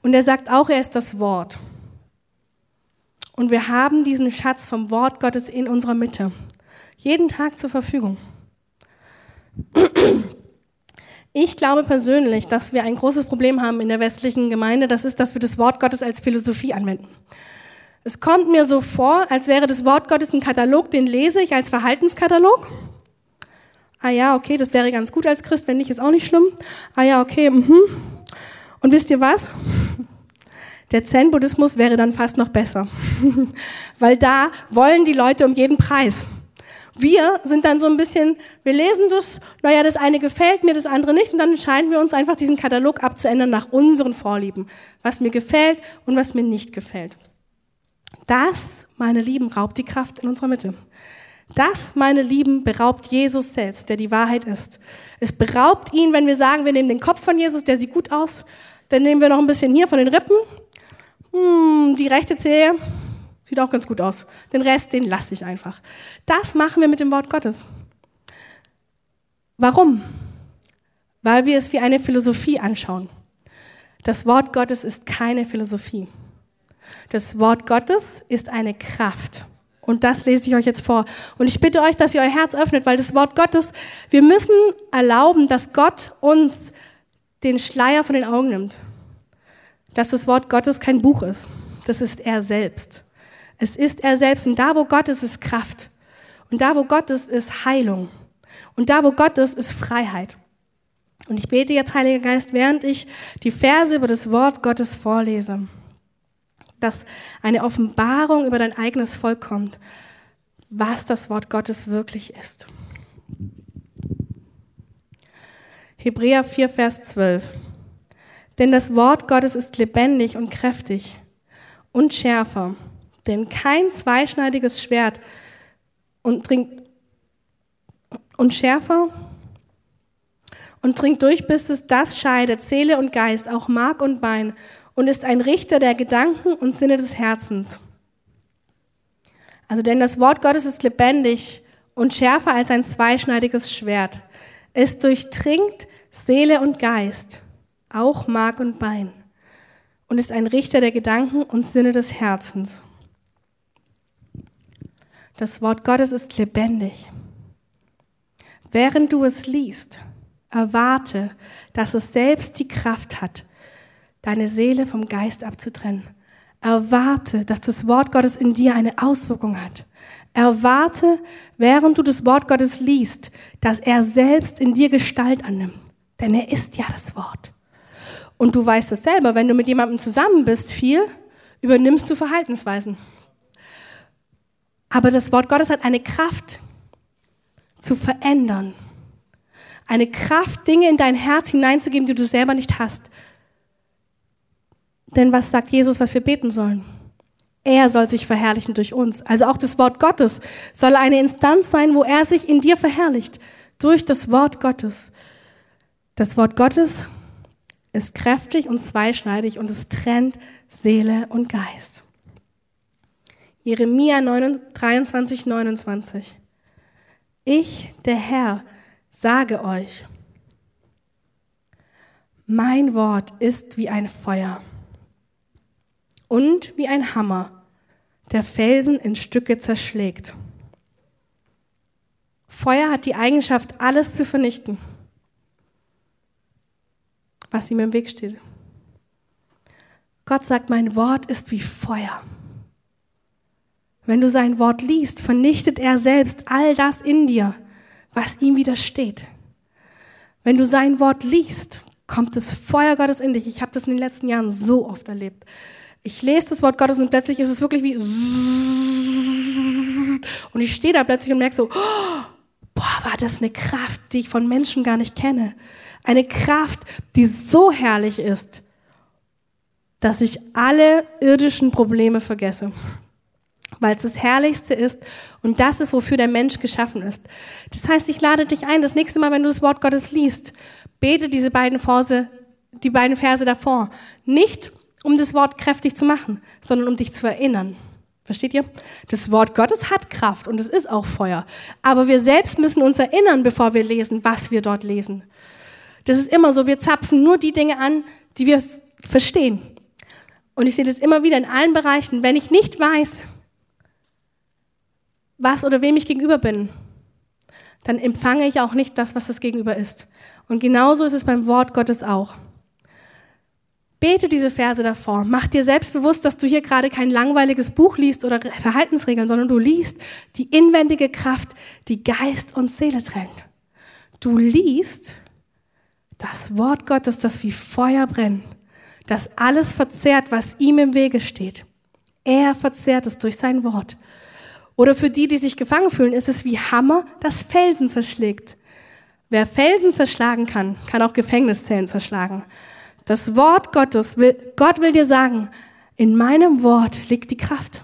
[0.02, 1.58] Und er sagt auch, er ist das Wort.
[3.34, 6.32] Und wir haben diesen Schatz vom Wort Gottes in unserer Mitte.
[6.98, 8.16] Jeden Tag zur Verfügung.
[11.32, 14.86] Ich glaube persönlich, dass wir ein großes Problem haben in der westlichen Gemeinde.
[14.86, 17.08] Das ist, dass wir das Wort Gottes als Philosophie anwenden.
[18.04, 21.54] Es kommt mir so vor, als wäre das Wort Gottes ein Katalog, den lese ich
[21.54, 22.68] als Verhaltenskatalog.
[24.02, 26.44] Ah ja, okay, das wäre ganz gut als Christ, wenn nicht, ist auch nicht schlimm.
[26.96, 27.80] Ah ja, okay, mhm.
[28.80, 29.48] Und wisst ihr was?
[30.90, 32.88] Der Zen-Buddhismus wäre dann fast noch besser.
[33.98, 36.26] Weil da wollen die Leute um jeden Preis.
[36.94, 39.26] Wir sind dann so ein bisschen, wir lesen das,
[39.62, 42.56] naja, das eine gefällt mir, das andere nicht, und dann entscheiden wir uns einfach, diesen
[42.56, 44.66] Katalog abzuändern nach unseren Vorlieben,
[45.02, 47.16] was mir gefällt und was mir nicht gefällt.
[48.26, 50.74] Das, meine Lieben, raubt die Kraft in unserer Mitte.
[51.54, 54.80] Das, meine Lieben, beraubt Jesus selbst, der die Wahrheit ist.
[55.20, 58.10] Es beraubt ihn, wenn wir sagen, wir nehmen den Kopf von Jesus, der sieht gut
[58.10, 58.44] aus,
[58.88, 60.36] dann nehmen wir noch ein bisschen hier von den Rippen.
[61.32, 62.74] Hm, die rechte Zehe
[63.44, 64.26] sieht auch ganz gut aus.
[64.52, 65.80] Den Rest, den lasse ich einfach.
[66.26, 67.64] Das machen wir mit dem Wort Gottes.
[69.58, 70.02] Warum?
[71.22, 73.08] Weil wir es wie eine Philosophie anschauen.
[74.02, 76.08] Das Wort Gottes ist keine Philosophie.
[77.10, 79.46] Das Wort Gottes ist eine Kraft.
[79.84, 81.04] Und das lese ich euch jetzt vor.
[81.38, 83.72] Und ich bitte euch, dass ihr euer Herz öffnet, weil das Wort Gottes,
[84.10, 84.54] wir müssen
[84.92, 86.56] erlauben, dass Gott uns
[87.42, 88.76] den Schleier von den Augen nimmt.
[89.92, 91.48] Dass das Wort Gottes kein Buch ist.
[91.86, 93.02] Das ist er selbst.
[93.58, 94.46] Es ist er selbst.
[94.46, 95.90] Und da, wo Gott ist, ist Kraft.
[96.52, 98.08] Und da, wo Gott ist, ist Heilung.
[98.76, 100.38] Und da, wo Gott ist, ist Freiheit.
[101.28, 103.08] Und ich bete jetzt, Heiliger Geist, während ich
[103.42, 105.66] die Verse über das Wort Gottes vorlese
[106.82, 107.04] dass
[107.42, 109.78] eine Offenbarung über dein eigenes Volk kommt,
[110.70, 112.66] was das Wort Gottes wirklich ist.
[115.96, 117.44] Hebräer 4, Vers 12.
[118.58, 121.18] Denn das Wort Gottes ist lebendig und kräftig
[121.92, 122.74] und schärfer,
[123.26, 125.20] denn kein zweischneidiges Schwert
[126.22, 126.82] und dringt
[128.36, 129.08] und schärfer
[130.80, 134.54] und dringt durch, bis es das scheidet, Seele und Geist, auch Mark und Bein
[134.94, 137.80] und ist ein Richter der Gedanken und Sinne des Herzens.
[139.68, 141.62] Also denn das Wort Gottes ist lebendig
[141.94, 144.20] und schärfer als ein zweischneidiges Schwert.
[144.74, 147.42] Es durchdringt Seele und Geist,
[147.90, 149.12] auch Mark und Bein
[150.08, 152.82] und ist ein Richter der Gedanken und Sinne des Herzens.
[155.38, 157.10] Das Wort Gottes ist lebendig.
[158.70, 160.00] Während du es liest,
[160.50, 161.30] erwarte,
[161.72, 163.46] dass es selbst die Kraft hat,
[164.22, 166.06] deine Seele vom Geist abzutrennen.
[166.60, 169.86] Erwarte, dass das Wort Gottes in dir eine Auswirkung hat.
[170.32, 171.18] Erwarte,
[171.58, 175.74] während du das Wort Gottes liest, dass er selbst in dir Gestalt annimmt.
[176.20, 177.52] Denn er ist ja das Wort.
[178.36, 181.02] Und du weißt es selber, wenn du mit jemandem zusammen bist, viel,
[181.60, 182.96] übernimmst du Verhaltensweisen.
[184.88, 186.60] Aber das Wort Gottes hat eine Kraft
[187.80, 188.74] zu verändern.
[189.88, 193.10] Eine Kraft, Dinge in dein Herz hineinzugeben, die du selber nicht hast.
[195.16, 196.84] Denn was sagt Jesus, was wir beten sollen?
[197.64, 199.22] Er soll sich verherrlichen durch uns.
[199.22, 200.40] Also auch das Wort Gottes
[200.74, 203.38] soll eine Instanz sein, wo er sich in dir verherrlicht.
[203.78, 205.12] Durch das Wort Gottes.
[206.16, 207.06] Das Wort Gottes
[207.92, 212.02] ist kräftig und zweischneidig und es trennt Seele und Geist.
[213.64, 216.34] Jeremia 23, 29.
[217.44, 218.64] Ich, der Herr,
[219.10, 220.04] sage euch,
[222.46, 224.60] mein Wort ist wie ein Feuer
[226.32, 227.62] und wie ein Hammer,
[228.30, 230.34] der Felsen in Stücke zerschlägt.
[232.48, 234.78] Feuer hat die Eigenschaft, alles zu vernichten,
[237.50, 238.38] was ihm im Weg steht.
[240.24, 242.22] Gott sagt, mein Wort ist wie Feuer.
[244.06, 247.54] Wenn du sein Wort liest, vernichtet er selbst all das in dir,
[248.14, 249.26] was ihm widersteht.
[250.44, 253.46] Wenn du sein Wort liest, kommt das Feuer Gottes in dich.
[253.46, 255.44] Ich habe das in den letzten Jahren so oft erlebt.
[256.02, 257.96] Ich lese das Wort Gottes und plötzlich ist es wirklich wie
[260.52, 261.68] und ich stehe da plötzlich und merke so,
[262.74, 265.54] boah, war das eine Kraft, die ich von Menschen gar nicht kenne.
[266.04, 266.80] Eine Kraft,
[267.16, 268.62] die so herrlich ist,
[270.00, 272.72] dass ich alle irdischen Probleme vergesse
[273.82, 274.98] weil es das Herrlichste ist
[275.42, 277.22] und das ist, wofür der Mensch geschaffen ist.
[277.72, 280.52] Das heißt, ich lade dich ein, das nächste Mal, wenn du das Wort Gottes liest,
[281.00, 282.28] bete diese beiden Verse,
[282.82, 283.90] die beiden Verse davor.
[284.24, 287.76] Nicht, um das Wort kräftig zu machen, sondern um dich zu erinnern.
[288.24, 288.64] Versteht ihr?
[289.08, 291.44] Das Wort Gottes hat Kraft und es ist auch Feuer.
[291.82, 295.24] Aber wir selbst müssen uns erinnern, bevor wir lesen, was wir dort lesen.
[296.04, 298.04] Das ist immer so, wir zapfen nur die Dinge an,
[298.38, 298.62] die wir
[299.04, 299.60] verstehen.
[300.54, 302.22] Und ich sehe das immer wieder in allen Bereichen.
[302.22, 303.26] Wenn ich nicht weiß,
[305.38, 306.68] was oder wem ich gegenüber bin,
[307.84, 310.06] dann empfange ich auch nicht das, was das Gegenüber ist.
[310.48, 312.34] Und genauso ist es beim Wort Gottes auch.
[314.02, 315.24] Bete diese Verse davor.
[315.24, 319.46] Mach dir selbst bewusst, dass du hier gerade kein langweiliges Buch liest oder Verhaltensregeln, sondern
[319.46, 320.00] du liest
[320.34, 321.50] die inwendige Kraft,
[321.86, 323.30] die Geist und Seele trennt.
[324.18, 325.14] Du liest
[326.18, 328.42] das Wort Gottes, das wie Feuer brennt,
[329.06, 331.64] das alles verzehrt, was ihm im Wege steht.
[332.24, 333.98] Er verzehrt es durch sein Wort.
[334.74, 338.56] Oder für die, die sich gefangen fühlen, ist es wie Hammer, das Felsen zerschlägt.
[339.28, 342.42] Wer Felsen zerschlagen kann, kann auch Gefängniszellen zerschlagen.
[343.04, 345.50] Das Wort Gottes, will, Gott will dir sagen,
[345.96, 347.82] in meinem Wort liegt die Kraft.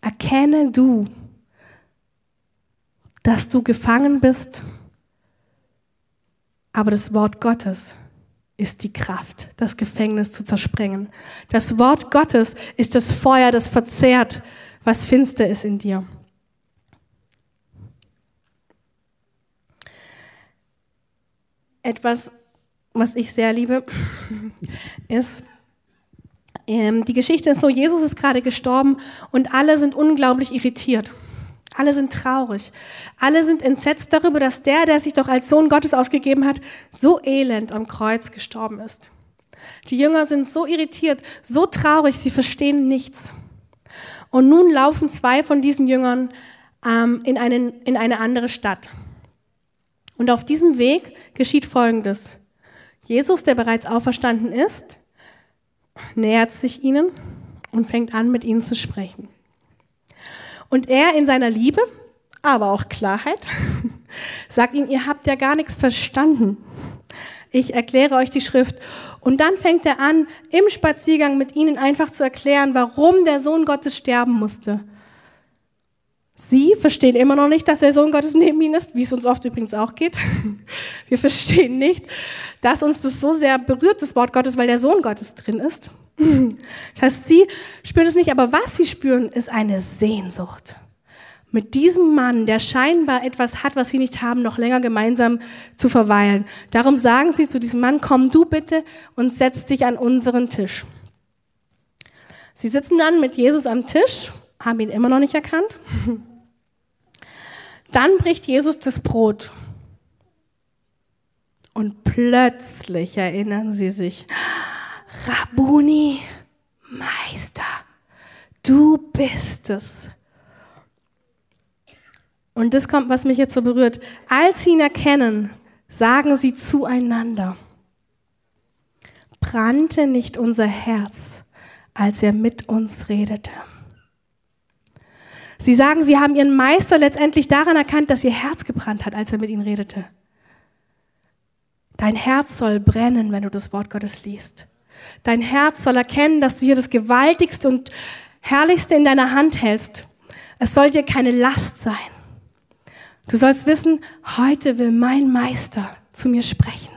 [0.00, 1.06] Erkenne du,
[3.22, 4.62] dass du gefangen bist,
[6.72, 7.94] aber das Wort Gottes
[8.56, 11.08] ist die Kraft, das Gefängnis zu zersprengen.
[11.48, 14.42] Das Wort Gottes ist das Feuer, das verzehrt,
[14.84, 16.06] was finster ist in dir.
[21.82, 22.30] Etwas,
[22.92, 23.84] was ich sehr liebe,
[25.08, 25.42] ist,
[26.66, 28.98] ähm, die Geschichte ist so, Jesus ist gerade gestorben
[29.30, 31.10] und alle sind unglaublich irritiert.
[31.76, 32.72] Alle sind traurig.
[33.18, 37.20] Alle sind entsetzt darüber, dass der, der sich doch als Sohn Gottes ausgegeben hat, so
[37.22, 39.10] elend am Kreuz gestorben ist.
[39.88, 43.32] Die Jünger sind so irritiert, so traurig, sie verstehen nichts.
[44.30, 46.30] Und nun laufen zwei von diesen Jüngern
[46.84, 48.88] ähm, in, einen, in eine andere Stadt.
[50.16, 52.37] Und auf diesem Weg geschieht Folgendes.
[53.08, 54.98] Jesus, der bereits auferstanden ist,
[56.14, 57.10] nähert sich ihnen
[57.72, 59.28] und fängt an, mit ihnen zu sprechen.
[60.68, 61.80] Und er in seiner Liebe,
[62.42, 63.40] aber auch Klarheit,
[64.50, 66.58] sagt ihnen, ihr habt ja gar nichts verstanden.
[67.50, 68.76] Ich erkläre euch die Schrift.
[69.20, 73.64] Und dann fängt er an, im Spaziergang mit ihnen einfach zu erklären, warum der Sohn
[73.64, 74.80] Gottes sterben musste.
[76.48, 79.26] Sie verstehen immer noch nicht, dass der Sohn Gottes neben ihnen ist, wie es uns
[79.26, 80.16] oft übrigens auch geht.
[81.08, 82.06] Wir verstehen nicht,
[82.60, 85.94] dass uns das so sehr berührt, das Wort Gottes, weil der Sohn Gottes drin ist.
[86.94, 87.46] Das heißt, sie
[87.84, 90.74] spüren es nicht, aber was sie spüren, ist eine Sehnsucht
[91.50, 95.40] mit diesem Mann, der scheinbar etwas hat, was sie nicht haben, noch länger gemeinsam
[95.76, 96.44] zu verweilen.
[96.70, 98.84] Darum sagen sie zu diesem Mann, komm du bitte
[99.16, 100.84] und setz dich an unseren Tisch.
[102.52, 105.78] Sie sitzen dann mit Jesus am Tisch, haben ihn immer noch nicht erkannt.
[107.92, 109.50] Dann bricht Jesus das Brot.
[111.72, 114.26] Und plötzlich erinnern sie sich,
[115.26, 116.20] Rabuni,
[116.90, 117.62] Meister,
[118.62, 120.10] du bist es
[122.58, 124.00] und das kommt, was mich jetzt so berührt.
[124.28, 125.50] Als sie ihn erkennen,
[125.86, 127.56] sagen sie zueinander,
[129.38, 131.44] brannte nicht unser Herz,
[131.94, 133.52] als er mit uns redete.
[135.58, 139.32] Sie sagen, sie haben ihren Meister letztendlich daran erkannt, dass ihr Herz gebrannt hat, als
[139.32, 140.04] er mit ihnen redete.
[141.96, 144.68] Dein Herz soll brennen, wenn du das Wort Gottes liest.
[145.24, 147.90] Dein Herz soll erkennen, dass du hier das Gewaltigste und
[148.40, 150.06] Herrlichste in deiner Hand hältst.
[150.60, 151.94] Es soll dir keine Last sein.
[153.28, 154.00] Du sollst wissen,
[154.36, 156.94] heute will mein Meister zu mir sprechen.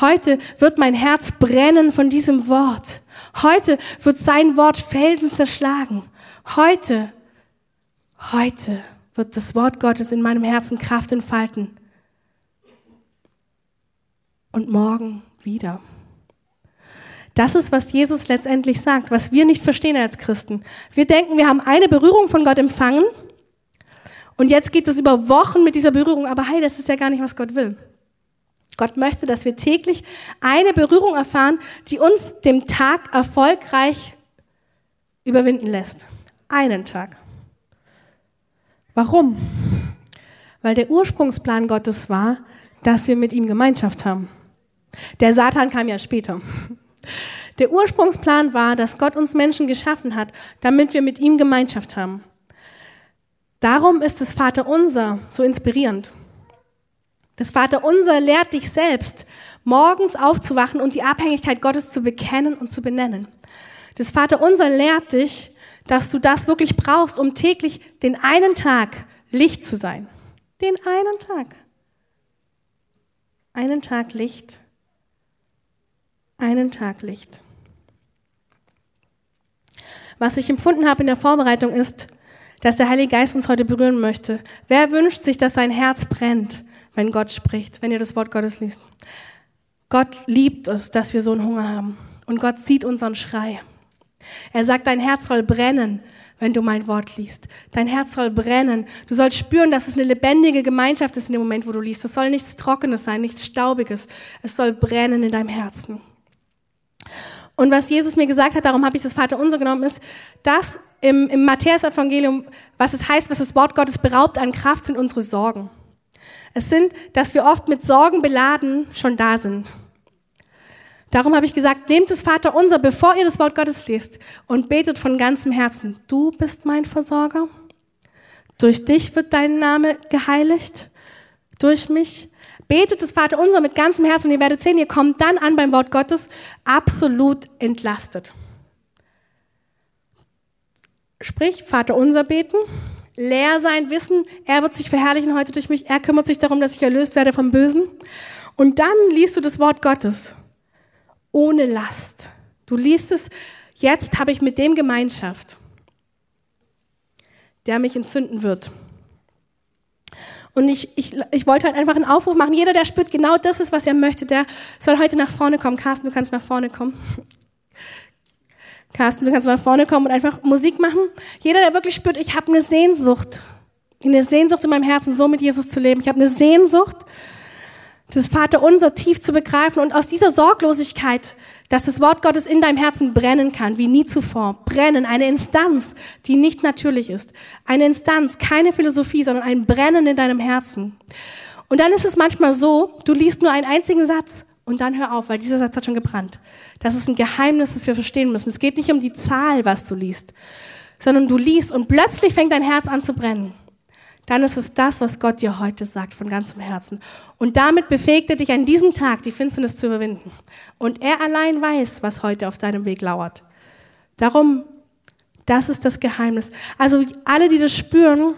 [0.00, 3.00] Heute wird mein Herz brennen von diesem Wort.
[3.42, 6.02] Heute wird sein Wort Felsen zerschlagen.
[6.56, 7.12] Heute,
[8.30, 8.82] heute
[9.14, 11.76] wird das Wort Gottes in meinem Herzen Kraft entfalten.
[14.52, 15.80] Und morgen wieder.
[17.34, 20.62] Das ist, was Jesus letztendlich sagt, was wir nicht verstehen als Christen.
[20.92, 23.04] Wir denken, wir haben eine Berührung von Gott empfangen
[24.36, 27.10] und jetzt geht es über Wochen mit dieser Berührung, aber hey, das ist ja gar
[27.10, 27.76] nicht, was Gott will.
[28.76, 30.04] Gott möchte, dass wir täglich
[30.40, 31.58] eine Berührung erfahren,
[31.88, 34.14] die uns dem Tag erfolgreich
[35.24, 36.06] überwinden lässt.
[36.48, 37.21] Einen Tag.
[38.94, 39.36] Warum?
[40.60, 42.38] Weil der Ursprungsplan Gottes war,
[42.82, 44.28] dass wir mit ihm Gemeinschaft haben.
[45.20, 46.40] Der Satan kam ja später.
[47.58, 52.22] Der Ursprungsplan war, dass Gott uns Menschen geschaffen hat, damit wir mit ihm Gemeinschaft haben.
[53.60, 56.12] Darum ist das Vaterunser so inspirierend.
[57.36, 59.26] Das Vaterunser lehrt dich selbst,
[59.64, 63.28] morgens aufzuwachen und die Abhängigkeit Gottes zu bekennen und zu benennen.
[63.96, 65.50] Das Vaterunser lehrt dich,
[65.86, 70.08] dass du das wirklich brauchst, um täglich den einen Tag Licht zu sein.
[70.60, 71.56] Den einen Tag.
[73.52, 74.60] Einen Tag Licht
[76.42, 77.40] einen Tag Licht.
[80.18, 82.08] Was ich empfunden habe in der Vorbereitung ist,
[82.60, 84.40] dass der Heilige Geist uns heute berühren möchte.
[84.68, 86.64] Wer wünscht sich, dass sein Herz brennt,
[86.94, 88.80] wenn Gott spricht, wenn ihr das Wort Gottes liest?
[89.88, 91.98] Gott liebt es, dass wir so einen Hunger haben.
[92.26, 93.60] Und Gott sieht unseren Schrei.
[94.52, 96.00] Er sagt, dein Herz soll brennen,
[96.38, 97.48] wenn du mein Wort liest.
[97.72, 98.86] Dein Herz soll brennen.
[99.08, 102.04] Du sollst spüren, dass es eine lebendige Gemeinschaft ist in dem Moment, wo du liest.
[102.04, 104.08] Es soll nichts Trockenes sein, nichts Staubiges.
[104.42, 106.00] Es soll brennen in deinem Herzen.
[107.54, 110.00] Und was Jesus mir gesagt hat, darum habe ich das Vaterunser genommen, ist,
[110.42, 112.46] dass im, im Matthäus-Evangelium,
[112.78, 115.68] was es heißt, was das Wort Gottes beraubt an Kraft, sind unsere Sorgen.
[116.54, 119.72] Es sind, dass wir oft mit Sorgen beladen schon da sind.
[121.12, 124.98] Darum habe ich gesagt, nehmt das Vaterunser, bevor ihr das Wort Gottes liest und betet
[124.98, 125.98] von ganzem Herzen.
[126.08, 127.48] Du bist mein Versorger.
[128.58, 130.90] Durch dich wird dein Name geheiligt.
[131.58, 132.30] Durch mich.
[132.66, 135.70] Betet das Vaterunser mit ganzem Herzen und ihr werdet sehen, ihr kommt dann an beim
[135.72, 136.30] Wort Gottes
[136.64, 138.32] absolut entlastet.
[141.20, 142.56] Sprich, Vaterunser beten,
[143.16, 146.74] leer sein, wissen, er wird sich verherrlichen heute durch mich, er kümmert sich darum, dass
[146.74, 147.82] ich erlöst werde vom Bösen.
[148.56, 150.34] Und dann liest du das Wort Gottes
[151.32, 152.28] ohne Last.
[152.66, 153.26] Du liest es,
[153.74, 155.56] jetzt habe ich mit dem Gemeinschaft,
[157.66, 158.70] der mich entzünden wird.
[160.54, 162.52] Und ich, ich, ich wollte halt einfach einen Aufruf machen.
[162.52, 164.44] Jeder, der spürt, genau das ist, was er möchte, der
[164.78, 165.78] soll heute nach vorne kommen.
[165.78, 166.94] Carsten, du kannst nach vorne kommen.
[168.92, 171.00] Carsten, du kannst nach vorne kommen und einfach Musik machen.
[171.40, 173.40] Jeder, der wirklich spürt, ich habe eine Sehnsucht,
[174.04, 176.02] eine Sehnsucht in meinem Herzen, so mit Jesus zu leben.
[176.02, 176.96] Ich habe eine Sehnsucht,
[178.14, 181.34] das Vaterunser tief zu begreifen und aus dieser Sorglosigkeit
[181.72, 184.62] dass das Wort Gottes in deinem Herzen brennen kann, wie nie zuvor.
[184.66, 185.94] Brennen, eine Instanz,
[186.26, 187.32] die nicht natürlich ist.
[187.64, 190.98] Eine Instanz, keine Philosophie, sondern ein Brennen in deinem Herzen.
[191.70, 195.14] Und dann ist es manchmal so, du liest nur einen einzigen Satz und dann hör
[195.14, 196.40] auf, weil dieser Satz hat schon gebrannt.
[196.80, 198.50] Das ist ein Geheimnis, das wir verstehen müssen.
[198.50, 200.34] Es geht nicht um die Zahl, was du liest,
[200.98, 203.54] sondern du liest und plötzlich fängt dein Herz an zu brennen
[204.26, 207.00] dann ist es das, was Gott dir heute sagt von ganzem Herzen.
[207.38, 210.30] Und damit befähigt er dich an diesem Tag, die Finsternis zu überwinden.
[210.78, 213.42] Und er allein weiß, was heute auf deinem Weg lauert.
[214.16, 214.64] Darum,
[215.46, 216.52] das ist das Geheimnis.
[216.78, 218.34] Also alle, die das spüren,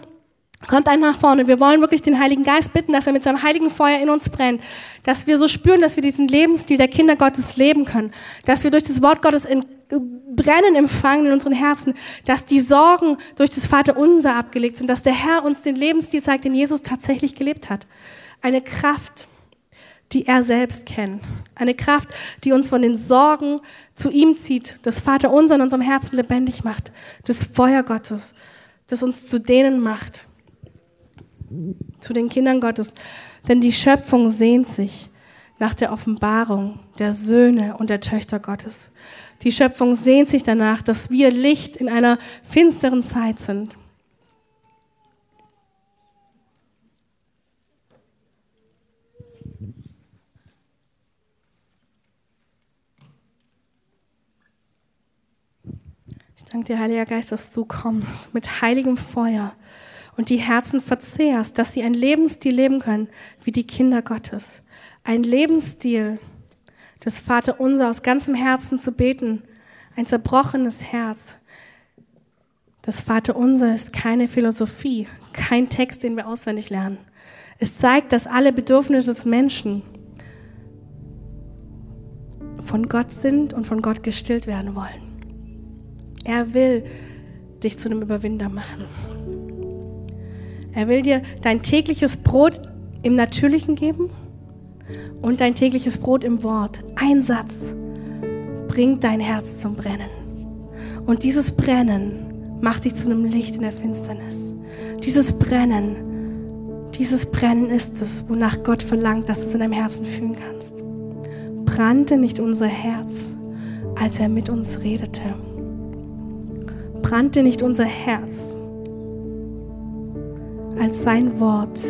[0.67, 1.47] kommt einfach nach vorne.
[1.47, 4.29] Wir wollen wirklich den Heiligen Geist bitten, dass er mit seinem heiligen Feuer in uns
[4.29, 4.61] brennt.
[5.03, 8.11] Dass wir so spüren, dass wir diesen Lebensstil der Kinder Gottes leben können.
[8.45, 11.93] Dass wir durch das Wort Gottes in Brennen empfangen in unseren Herzen,
[12.25, 16.45] dass die Sorgen durch das Vaterunser abgelegt sind, dass der Herr uns den Lebensstil zeigt,
[16.45, 17.85] den Jesus tatsächlich gelebt hat.
[18.41, 19.27] Eine Kraft,
[20.11, 21.27] die er selbst kennt.
[21.55, 22.09] Eine Kraft,
[22.43, 23.59] die uns von den Sorgen
[23.93, 26.91] zu ihm zieht, das Vaterunser in unserem Herzen lebendig macht.
[27.25, 28.33] Das Feuer Gottes,
[28.87, 30.27] das uns zu denen macht,
[31.99, 32.93] zu den Kindern Gottes.
[33.47, 35.09] Denn die Schöpfung sehnt sich
[35.57, 38.91] nach der Offenbarung der Söhne und der Töchter Gottes.
[39.41, 43.75] Die Schöpfung sehnt sich danach, dass wir Licht in einer finsteren Zeit sind.
[56.37, 59.53] Ich danke dir, Heiliger Geist, dass du kommst mit heiligem Feuer
[60.17, 63.09] und die Herzen verzehrst, dass sie ein Lebensstil leben können
[63.43, 64.61] wie die Kinder Gottes.
[65.07, 66.17] Ein Lebensstil,
[67.01, 69.43] das Vater unser aus ganzem Herzen zu beten,
[69.95, 71.27] ein zerbrochenes Herz.
[72.81, 76.97] Das Vater unser ist keine Philosophie, kein Text, den wir auswendig lernen.
[77.59, 79.83] Es zeigt, dass alle Bedürfnisse des Menschen
[82.65, 86.15] von Gott sind und von Gott gestillt werden wollen.
[86.23, 86.83] Er will
[87.63, 88.85] dich zu einem Überwinder machen.
[90.73, 92.59] Er will dir dein tägliches Brot
[93.03, 94.09] im Natürlichen geben
[95.21, 96.83] und dein tägliches Brot im Wort.
[96.95, 97.55] Ein Satz
[98.67, 100.09] bringt dein Herz zum Brennen.
[101.05, 104.53] Und dieses Brennen macht dich zu einem Licht in der Finsternis.
[105.03, 105.95] Dieses Brennen,
[106.97, 110.83] dieses Brennen ist es, wonach Gott verlangt, dass du es in deinem Herzen fühlen kannst.
[111.65, 113.35] Brannte nicht unser Herz,
[113.99, 115.33] als er mit uns redete?
[117.01, 118.55] Brannte nicht unser Herz,
[120.79, 121.81] als sein Wort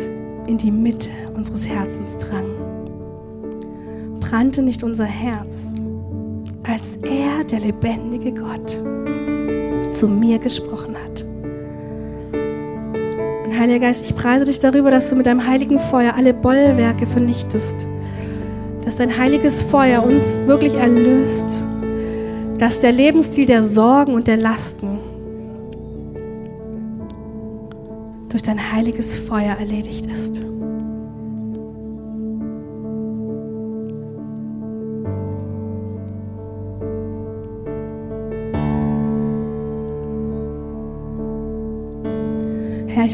[0.46, 2.65] in die Mitte unseres Herzens drang?
[4.28, 5.54] Brannte nicht unser Herz,
[6.64, 8.80] als er, der lebendige Gott,
[9.94, 11.24] zu mir gesprochen hat?
[13.44, 17.06] Und Heiliger Geist, ich preise dich darüber, dass du mit deinem heiligen Feuer alle Bollwerke
[17.06, 17.86] vernichtest,
[18.84, 21.46] dass dein heiliges Feuer uns wirklich erlöst,
[22.58, 24.98] dass der Lebensstil der Sorgen und der Lasten
[28.28, 30.42] durch dein heiliges Feuer erledigt ist.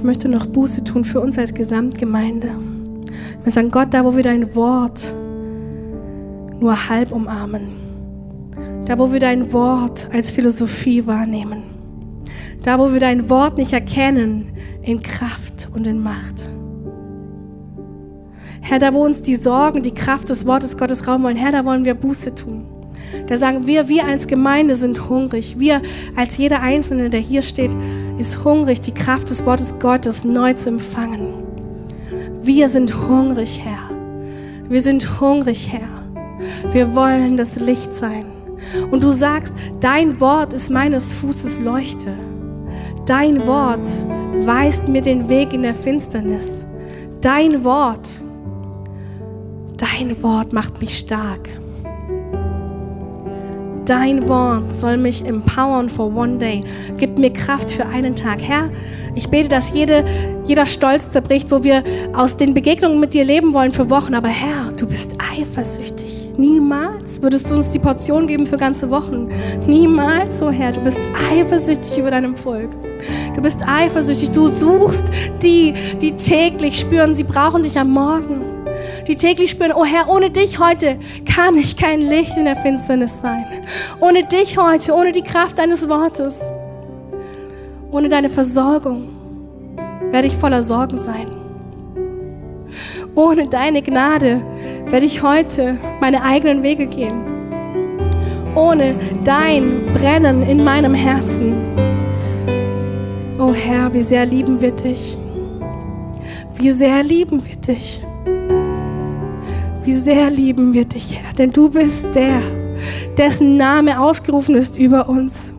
[0.02, 2.50] Ich möchte noch Buße tun für uns als Gesamtgemeinde.
[3.44, 5.14] Wir sagen, Gott, da wo wir dein Wort
[6.58, 7.68] nur halb umarmen,
[8.84, 11.62] da wo wir dein Wort als Philosophie wahrnehmen,
[12.64, 14.48] da wo wir dein Wort nicht erkennen
[14.82, 16.48] in Kraft und in Macht.
[18.60, 21.64] Herr, da wo uns die Sorgen, die Kraft des Wortes Gottes Raum wollen, Herr, da
[21.64, 22.64] wollen wir Buße tun.
[23.28, 25.60] Da sagen wir, wir als Gemeinde sind hungrig.
[25.60, 25.80] Wir
[26.16, 27.70] als jeder Einzelne, der hier steht,
[28.18, 31.34] ist hungrig, die Kraft des Wortes Gottes neu zu empfangen.
[32.42, 33.90] Wir sind hungrig, Herr.
[34.68, 36.02] Wir sind hungrig, Herr.
[36.72, 38.26] Wir wollen das Licht sein.
[38.90, 42.12] Und du sagst, dein Wort ist meines Fußes Leuchte.
[43.06, 43.88] Dein Wort
[44.44, 46.66] weist mir den Weg in der Finsternis.
[47.20, 48.20] Dein Wort,
[49.76, 51.48] dein Wort macht mich stark.
[53.84, 56.62] Dein Wort soll mich empowern for one day.
[56.98, 58.40] Gib mir Kraft für einen Tag.
[58.40, 58.70] Herr,
[59.16, 60.04] ich bete, dass jede,
[60.46, 64.14] jeder Stolz zerbricht, wo wir aus den Begegnungen mit dir leben wollen für Wochen.
[64.14, 66.30] Aber Herr, du bist eifersüchtig.
[66.36, 69.28] Niemals würdest du uns die Portion geben für ganze Wochen.
[69.66, 72.70] Niemals, oh Herr, du bist eifersüchtig über deinem Volk.
[73.34, 74.30] Du bist eifersüchtig.
[74.30, 75.06] Du suchst
[75.42, 78.51] die, die täglich spüren, sie brauchen dich am Morgen
[79.06, 83.18] die täglich spüren, oh Herr, ohne dich heute kann ich kein Licht in der Finsternis
[83.20, 83.44] sein.
[84.00, 86.40] Ohne dich heute, ohne die Kraft deines Wortes,
[87.90, 89.08] ohne deine Versorgung
[90.10, 91.26] werde ich voller Sorgen sein.
[93.14, 94.40] Ohne deine Gnade
[94.86, 97.20] werde ich heute meine eigenen Wege gehen.
[98.54, 101.54] Ohne dein Brennen in meinem Herzen.
[103.38, 105.18] Oh Herr, wie sehr lieben wir dich.
[106.56, 108.02] Wie sehr lieben wir dich.
[109.84, 112.40] Wie sehr lieben wir dich, Herr, denn du bist der,
[113.18, 115.52] dessen Name ausgerufen ist über uns.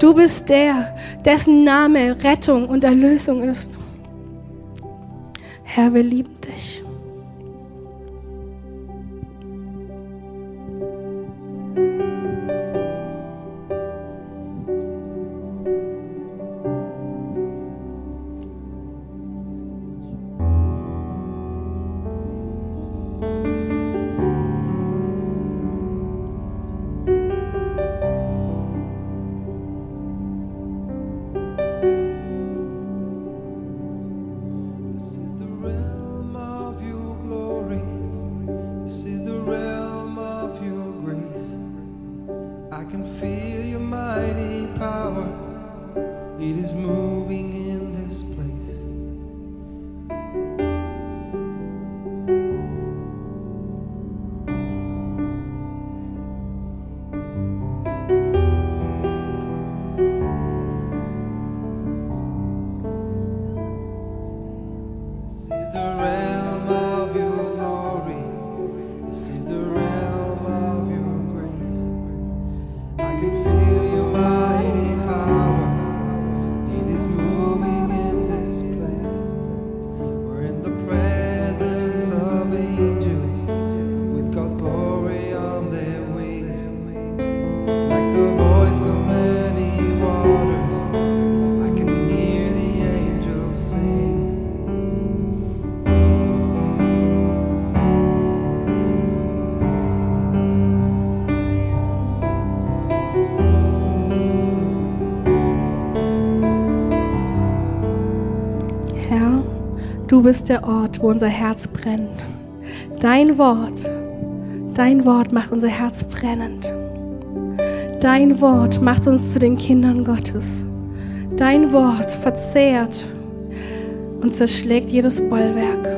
[0.00, 3.78] Du bist der, dessen Name Rettung und Erlösung ist.
[5.62, 6.83] Herr, wir lieben dich.
[110.14, 112.24] Du bist der Ort, wo unser Herz brennt.
[113.00, 113.82] Dein Wort,
[114.72, 116.72] dein Wort macht unser Herz brennend.
[118.00, 120.64] Dein Wort macht uns zu den Kindern Gottes.
[121.36, 123.04] Dein Wort verzehrt
[124.20, 125.88] und zerschlägt jedes Bollwerk.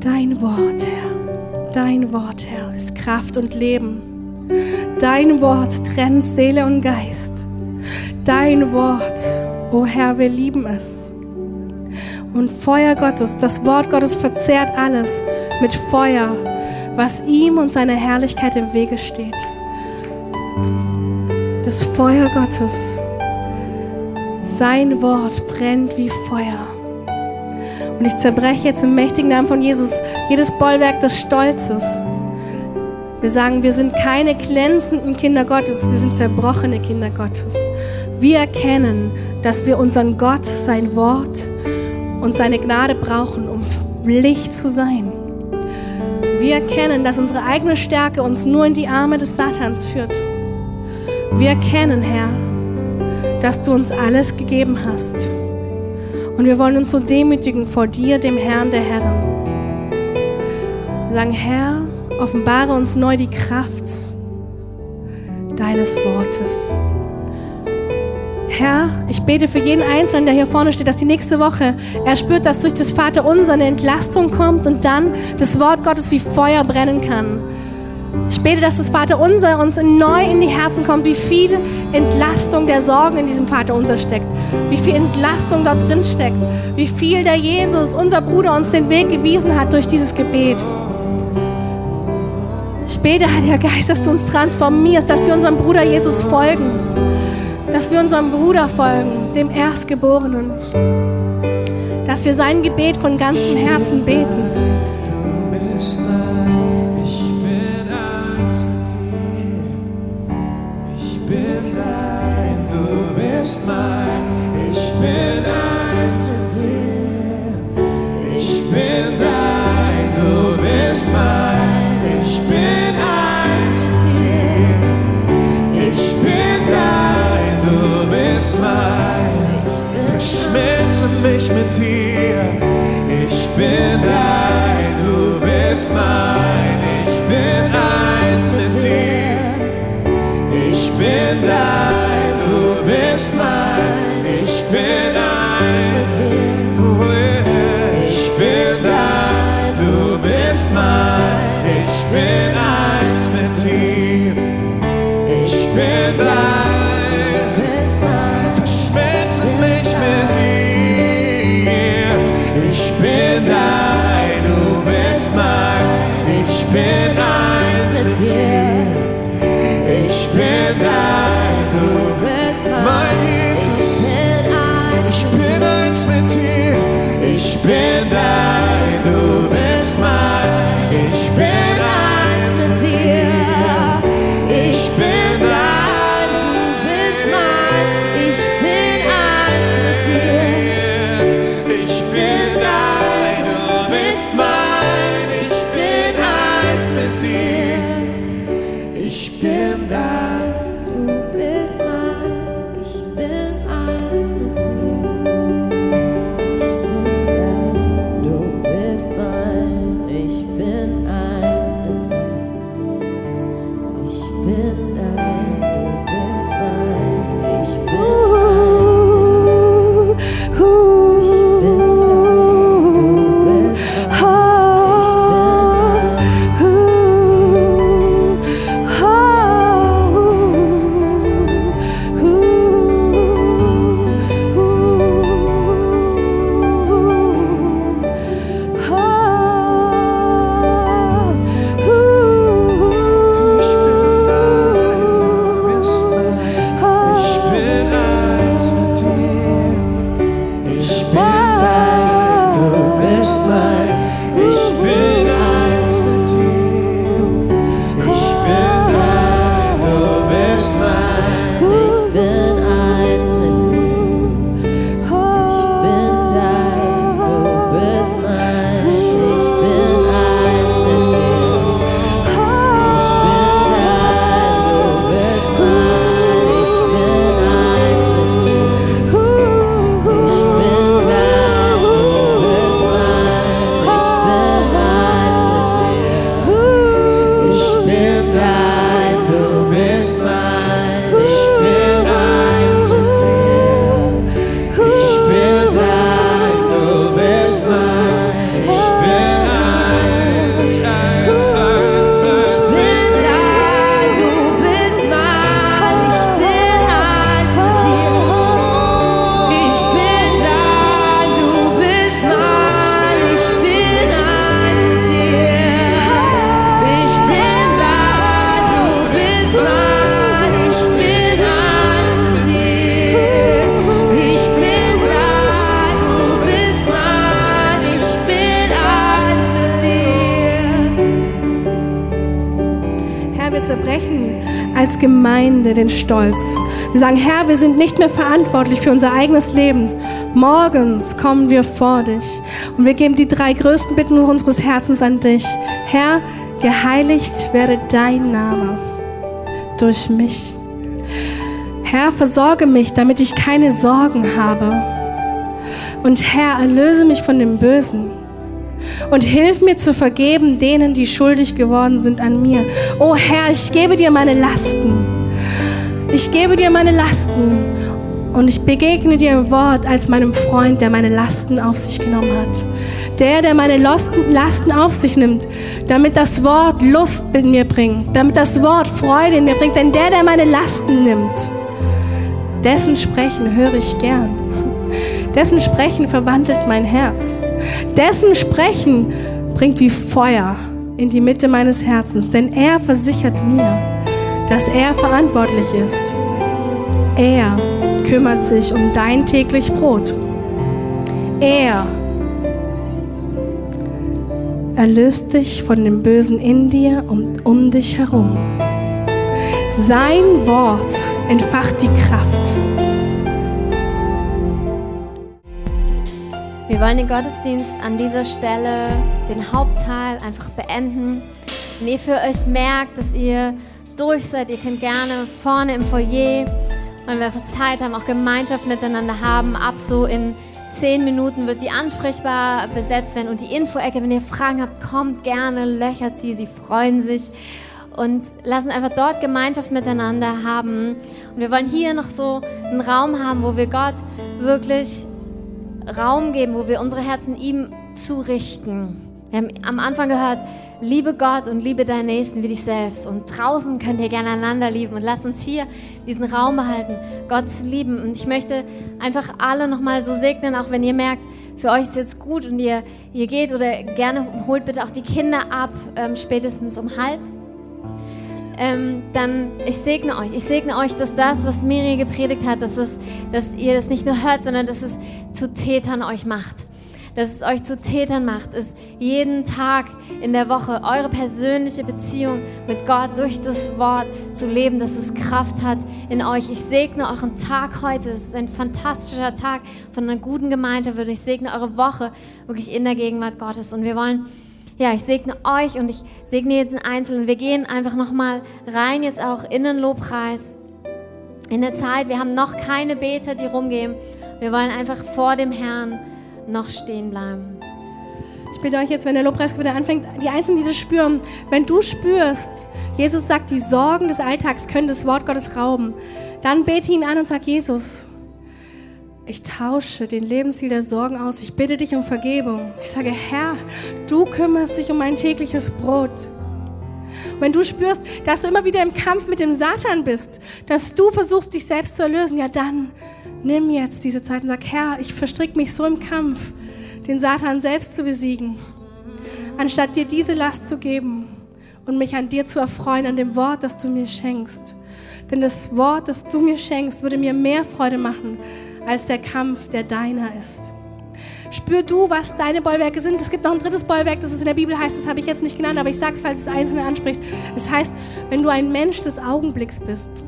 [0.00, 4.02] Dein Wort, Herr, dein Wort, Herr, ist Kraft und Leben.
[4.98, 7.34] Dein Wort trennt Seele und Geist.
[8.24, 9.20] Dein Wort,
[9.70, 10.97] o oh Herr, wir lieben es.
[12.68, 15.22] Feuer Gottes, das Wort Gottes verzehrt alles
[15.62, 16.36] mit Feuer,
[16.96, 19.34] was ihm und seiner Herrlichkeit im Wege steht.
[21.64, 22.78] Das Feuer Gottes,
[24.42, 26.66] sein Wort brennt wie Feuer.
[27.98, 29.92] Und ich zerbreche jetzt im mächtigen Namen von Jesus
[30.28, 31.82] jedes Bollwerk des Stolzes.
[33.22, 37.56] Wir sagen, wir sind keine glänzenden Kinder Gottes, wir sind zerbrochene Kinder Gottes.
[38.20, 39.10] Wir erkennen,
[39.40, 41.48] dass wir unseren Gott, sein Wort
[42.20, 43.62] und seine Gnade brauchen, um
[44.04, 45.12] Licht zu sein.
[46.40, 50.12] Wir erkennen, dass unsere eigene Stärke uns nur in die Arme des Satans führt.
[51.32, 52.28] Wir erkennen, Herr,
[53.40, 55.30] dass du uns alles gegeben hast.
[56.36, 59.28] Und wir wollen uns so demütigen vor dir, dem Herrn der Herren.
[61.12, 61.82] Sagen, Herr,
[62.20, 63.84] offenbare uns neu die Kraft
[65.56, 66.72] deines Wortes.
[68.58, 72.16] Herr, ich bete für jeden Einzelnen, der hier vorne steht, dass die nächste Woche er
[72.16, 76.64] spürt, dass durch das Vaterunser eine Entlastung kommt und dann das Wort Gottes wie Feuer
[76.64, 77.38] brennen kann.
[78.28, 81.56] Ich bete, dass das Vaterunser uns neu in die Herzen kommt, wie viel
[81.92, 84.26] Entlastung der Sorgen in diesem Vaterunser steckt,
[84.70, 86.36] wie viel Entlastung dort drin steckt,
[86.74, 90.56] wie viel der Jesus, unser Bruder, uns den Weg gewiesen hat durch dieses Gebet.
[92.88, 96.72] Ich bete, Heiliger Geist, dass du uns transformierst, dass wir unserem Bruder Jesus folgen,
[97.72, 100.52] dass wir unserem Bruder folgen, dem Erstgeborenen,
[102.06, 104.68] dass wir sein Gebet von ganzem Herzen beten.
[118.28, 119.17] mich
[131.58, 132.40] mit dir.
[133.24, 136.37] Ich bin dein, du bist mein.
[170.08, 170.28] Ich
[335.68, 336.38] Gemeinde den Stolz.
[336.92, 339.90] Wir sagen, Herr, wir sind nicht mehr verantwortlich für unser eigenes Leben.
[340.34, 342.24] Morgens kommen wir vor dich
[342.76, 345.44] und wir geben die drei größten Bitten unseres Herzens an dich.
[345.86, 346.20] Herr,
[346.60, 348.78] geheiligt werde dein Name
[349.78, 350.54] durch mich.
[351.82, 354.70] Herr, versorge mich, damit ich keine Sorgen habe.
[356.02, 358.10] Und Herr, erlöse mich von dem Bösen.
[359.10, 362.64] Und hilf mir zu vergeben denen, die schuldig geworden sind an mir.
[362.98, 364.97] Oh Herr, ich gebe dir meine Lasten.
[366.10, 367.64] Ich gebe dir meine Lasten.
[368.32, 372.30] Und ich begegne dir im Wort als meinem Freund, der meine Lasten auf sich genommen
[372.38, 372.64] hat.
[373.18, 375.48] Der, der meine Lasten auf sich nimmt,
[375.86, 379.76] damit das Wort Lust in mir bringt, damit das Wort Freude in mir bringt.
[379.76, 381.34] Denn der, der meine Lasten nimmt,
[382.62, 384.30] dessen Sprechen höre ich gern.
[385.34, 387.40] Dessen Sprechen verwandelt mein Herz.
[387.96, 389.12] Dessen Sprechen
[389.54, 390.56] bringt wie Feuer
[390.96, 393.97] in die Mitte meines Herzens, denn er versichert mir,
[394.48, 396.14] dass er verantwortlich ist.
[397.16, 397.56] Er
[398.04, 400.14] kümmert sich um dein täglich Brot.
[401.40, 401.86] Er
[404.76, 408.36] erlöst dich von dem Bösen in dir und um dich herum.
[409.70, 410.92] Sein Wort
[411.28, 412.56] entfacht die Kraft.
[416.68, 418.88] Wir wollen den Gottesdienst an dieser Stelle,
[419.28, 421.22] den Hauptteil, einfach beenden.
[421.80, 423.54] Wenn ihr für euch merkt, dass ihr
[423.98, 426.46] durch seid, ihr könnt gerne vorne im Foyer,
[427.06, 430.36] wenn wir Zeit haben, auch Gemeinschaft miteinander haben, ab so in
[430.78, 435.24] zehn Minuten wird die ansprechbar besetzt werden und die Info-Ecke, wenn ihr Fragen habt, kommt
[435.24, 437.30] gerne, löchert sie, sie freuen sich
[437.96, 440.94] und lassen einfach dort Gemeinschaft miteinander haben.
[441.34, 442.40] Und wir wollen hier noch so
[442.70, 443.96] einen Raum haben, wo wir Gott
[444.38, 445.06] wirklich
[445.96, 449.08] Raum geben, wo wir unsere Herzen ihm zurichten.
[449.30, 450.38] Wir haben am Anfang gehört,
[450.80, 453.06] liebe Gott und liebe deinen Nächsten wie dich selbst.
[453.06, 454.94] Und draußen könnt ihr gerne einander lieben.
[454.94, 455.66] Und lasst uns hier
[456.06, 456.96] diesen Raum behalten,
[457.28, 457.98] Gott zu lieben.
[458.00, 458.64] Und ich möchte
[458.98, 461.22] einfach alle nochmal so segnen, auch wenn ihr merkt,
[461.56, 465.02] für euch ist jetzt gut und ihr, ihr geht oder gerne holt bitte auch die
[465.02, 467.18] Kinder ab, ähm, spätestens um halb
[468.58, 470.32] ähm, dann ich segne euch.
[470.34, 472.98] Ich segne euch, dass das, was Miri gepredigt hat, dass, es,
[473.32, 474.92] dass ihr das nicht nur hört, sondern dass es
[475.32, 476.56] zu Tätern euch macht.
[477.18, 479.86] Dass es euch zu Tätern macht, ist jeden Tag
[480.20, 485.12] in der Woche eure persönliche Beziehung mit Gott durch das Wort zu leben, dass es
[485.14, 485.78] Kraft hat
[486.10, 486.48] in euch.
[486.48, 488.10] Ich segne euren Tag heute.
[488.10, 490.96] Es ist ein fantastischer Tag von einer guten Gemeinschaft.
[491.08, 492.12] Ich segne eure Woche
[492.46, 493.72] wirklich in der Gegenwart Gottes.
[493.72, 494.26] Und wir wollen
[494.78, 497.26] ja, ich segne euch und ich segne jetzt einen Einzelnen.
[497.26, 498.42] Wir gehen einfach nochmal
[498.72, 500.54] rein, jetzt auch in den Lobpreis.
[501.50, 503.96] In der Zeit, wir haben noch keine Beter, die rumgehen.
[504.38, 505.98] Wir wollen einfach vor dem Herrn
[506.48, 507.58] noch stehen bleiben.
[508.54, 511.20] Ich bitte euch jetzt, wenn der Lobpreis wieder anfängt, die Einzelnen, die das spüren,
[511.50, 512.50] wenn du spürst,
[512.96, 515.94] Jesus sagt, die Sorgen des Alltags können das Wort Gottes rauben,
[516.42, 518.06] dann bete ihn an und sag, Jesus,
[519.26, 521.40] ich tausche den Lebensstil der Sorgen aus.
[521.40, 522.72] Ich bitte dich um Vergebung.
[522.80, 523.56] Ich sage, Herr,
[524.08, 526.10] du kümmerst dich um mein tägliches Brot.
[527.38, 531.10] Wenn du spürst, dass du immer wieder im Kampf mit dem Satan bist, dass du
[531.10, 532.90] versuchst, dich selbst zu erlösen, ja dann
[533.42, 536.38] nimm jetzt diese Zeit und sag, Herr, ich verstricke mich so im Kampf,
[537.06, 538.56] den Satan selbst zu besiegen,
[539.56, 541.26] anstatt dir diese Last zu geben
[541.86, 544.74] und mich an dir zu erfreuen, an dem Wort, das du mir schenkst.
[545.30, 548.38] Denn das Wort, das du mir schenkst, würde mir mehr Freude machen,
[548.86, 550.72] als der Kampf, der deiner ist.
[551.50, 553.20] Spür du, was deine Bollwerke sind.
[553.20, 555.26] Es gibt noch ein drittes Bollwerk, das es in der Bibel heißt, das habe ich
[555.26, 557.20] jetzt nicht genannt, aber ich sage es, falls es Einzelne anspricht.
[557.56, 557.92] Es heißt,
[558.28, 560.24] wenn du ein Mensch des Augenblicks bist.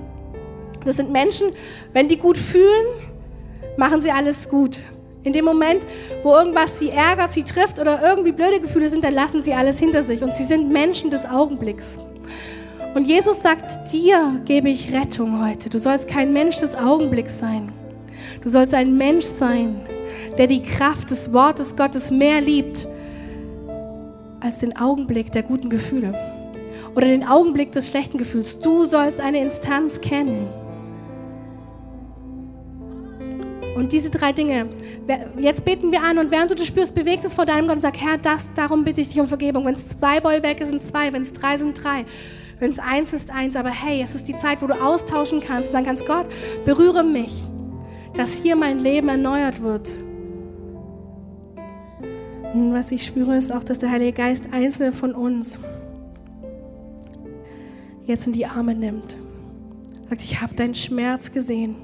[0.84, 1.48] Das sind Menschen,
[1.92, 2.86] wenn die gut fühlen,
[3.76, 4.78] machen sie alles gut.
[5.22, 5.86] In dem Moment,
[6.22, 9.78] wo irgendwas sie ärgert, sie trifft oder irgendwie blöde Gefühle sind, dann lassen sie alles
[9.78, 10.22] hinter sich.
[10.22, 11.98] Und sie sind Menschen des Augenblicks.
[12.94, 15.68] Und Jesus sagt, dir gebe ich Rettung heute.
[15.68, 17.70] Du sollst kein Mensch des Augenblicks sein.
[18.42, 19.80] Du sollst ein Mensch sein,
[20.38, 22.88] der die Kraft des Wortes Gottes mehr liebt
[24.40, 26.14] als den Augenblick der guten Gefühle
[26.96, 28.58] oder den Augenblick des schlechten Gefühls.
[28.58, 30.48] Du sollst eine Instanz kennen.
[33.80, 34.66] Und diese drei Dinge,
[35.38, 37.82] jetzt beten wir an und während du das spürst, bewegt es vor deinem Gott und
[37.82, 39.66] sag, Herr, das, darum bitte ich dich um Vergebung.
[39.66, 42.04] Wenn es zwei Bollwerke sind, zwei, wenn es drei sind, drei.
[42.58, 43.56] Wenn es eins ist, eins.
[43.56, 46.26] Aber hey, es ist die Zeit, wo du austauschen kannst sagen kannst, Gott,
[46.64, 47.44] berühre mich
[48.14, 49.88] dass hier mein Leben erneuert wird.
[52.52, 55.58] Und was ich spüre, ist auch, dass der Heilige Geist einzelne von uns
[58.04, 59.16] jetzt in die Arme nimmt.
[60.08, 61.76] Sagt, ich habe deinen Schmerz gesehen.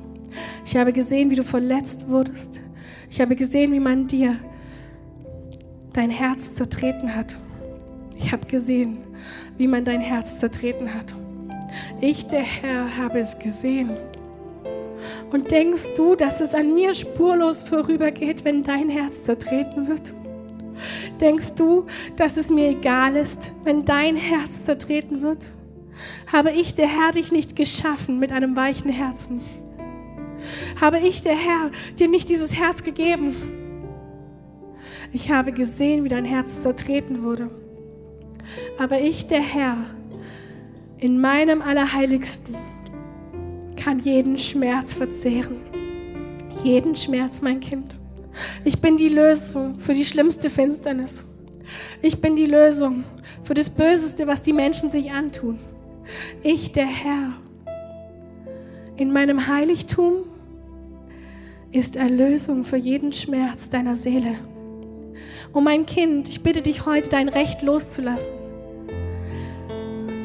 [0.65, 2.61] Ich habe gesehen, wie du verletzt wurdest.
[3.11, 4.37] Ich habe gesehen, wie man dir
[5.93, 7.37] dein Herz zertreten hat.
[8.19, 8.99] Ich habe gesehen,
[9.57, 11.15] wie man dein Herz zertreten hat.
[12.01, 13.91] Ich, der Herr, habe es gesehen.
[15.31, 20.13] Und denkst du, dass es an mir spurlos vorübergeht, wenn dein Herz zertreten wird?
[21.21, 25.53] Denkst du, dass es mir egal ist, wenn dein Herz zertreten wird?
[26.31, 29.41] Habe ich, der Herr, dich nicht geschaffen mit einem weichen Herzen?
[30.81, 33.35] Habe ich, der Herr, dir nicht dieses Herz gegeben?
[35.13, 37.51] Ich habe gesehen, wie dein Herz zertreten wurde.
[38.79, 39.77] Aber ich, der Herr,
[40.99, 42.57] in meinem Allerheiligsten,
[43.77, 45.59] kann jeden Schmerz verzehren.
[46.65, 47.97] Jeden Schmerz, mein Kind.
[48.65, 51.25] Ich bin die Lösung für die schlimmste Finsternis.
[52.03, 53.05] Ich bin die Lösung
[53.43, 55.59] für das Böseste, was die Menschen sich antun.
[56.43, 57.33] Ich, der Herr,
[58.97, 60.25] in meinem Heiligtum
[61.77, 64.37] ist Erlösung für jeden Schmerz deiner Seele.
[65.53, 68.33] Und mein Kind, ich bitte dich heute, dein Recht loszulassen.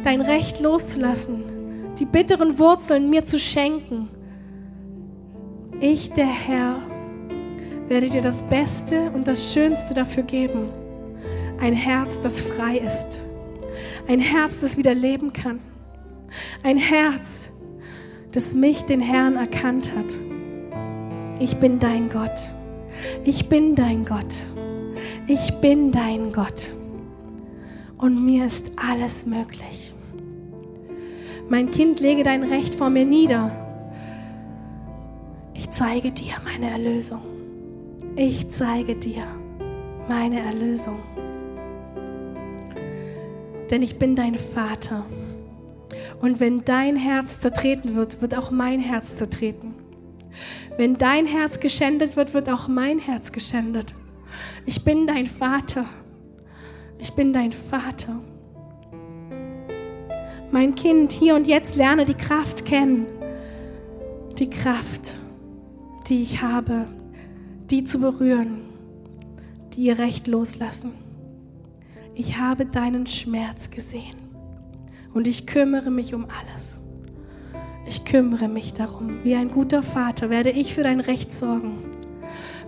[0.03, 1.43] Dein Recht loszulassen,
[1.99, 4.07] die bitteren Wurzeln mir zu schenken.
[5.81, 6.81] Ich, der Herr,
[7.89, 10.69] werde dir das Beste und das Schönste dafür geben.
[11.59, 13.25] Ein Herz, das frei ist.
[14.07, 15.59] Ein Herz, das wieder leben kann.
[16.63, 17.39] Ein Herz,
[18.31, 20.15] das mich, den Herrn, erkannt hat.
[21.41, 22.51] Ich bin dein Gott.
[23.23, 24.45] Ich bin dein Gott.
[25.25, 26.71] Ich bin dein Gott.
[27.97, 29.95] Und mir ist alles möglich.
[31.49, 33.49] Mein Kind, lege dein Recht vor mir nieder.
[35.55, 37.23] Ich zeige dir meine Erlösung.
[38.15, 39.23] Ich zeige dir
[40.07, 40.99] meine Erlösung.
[43.71, 45.07] Denn ich bin dein Vater.
[46.21, 49.80] Und wenn dein Herz zertreten wird, wird auch mein Herz zertreten.
[50.77, 53.93] Wenn dein Herz geschändet wird, wird auch mein Herz geschändet.
[54.65, 55.85] Ich bin dein Vater.
[56.99, 58.21] Ich bin dein Vater.
[60.51, 63.05] Mein Kind, hier und jetzt lerne die Kraft kennen.
[64.37, 65.17] Die Kraft,
[66.07, 66.87] die ich habe,
[67.69, 68.61] die zu berühren,
[69.73, 70.91] die ihr Recht loslassen.
[72.15, 74.17] Ich habe deinen Schmerz gesehen
[75.13, 76.80] und ich kümmere mich um alles.
[77.85, 79.23] Ich kümmere mich darum.
[79.23, 81.77] Wie ein guter Vater werde ich für dein Recht sorgen.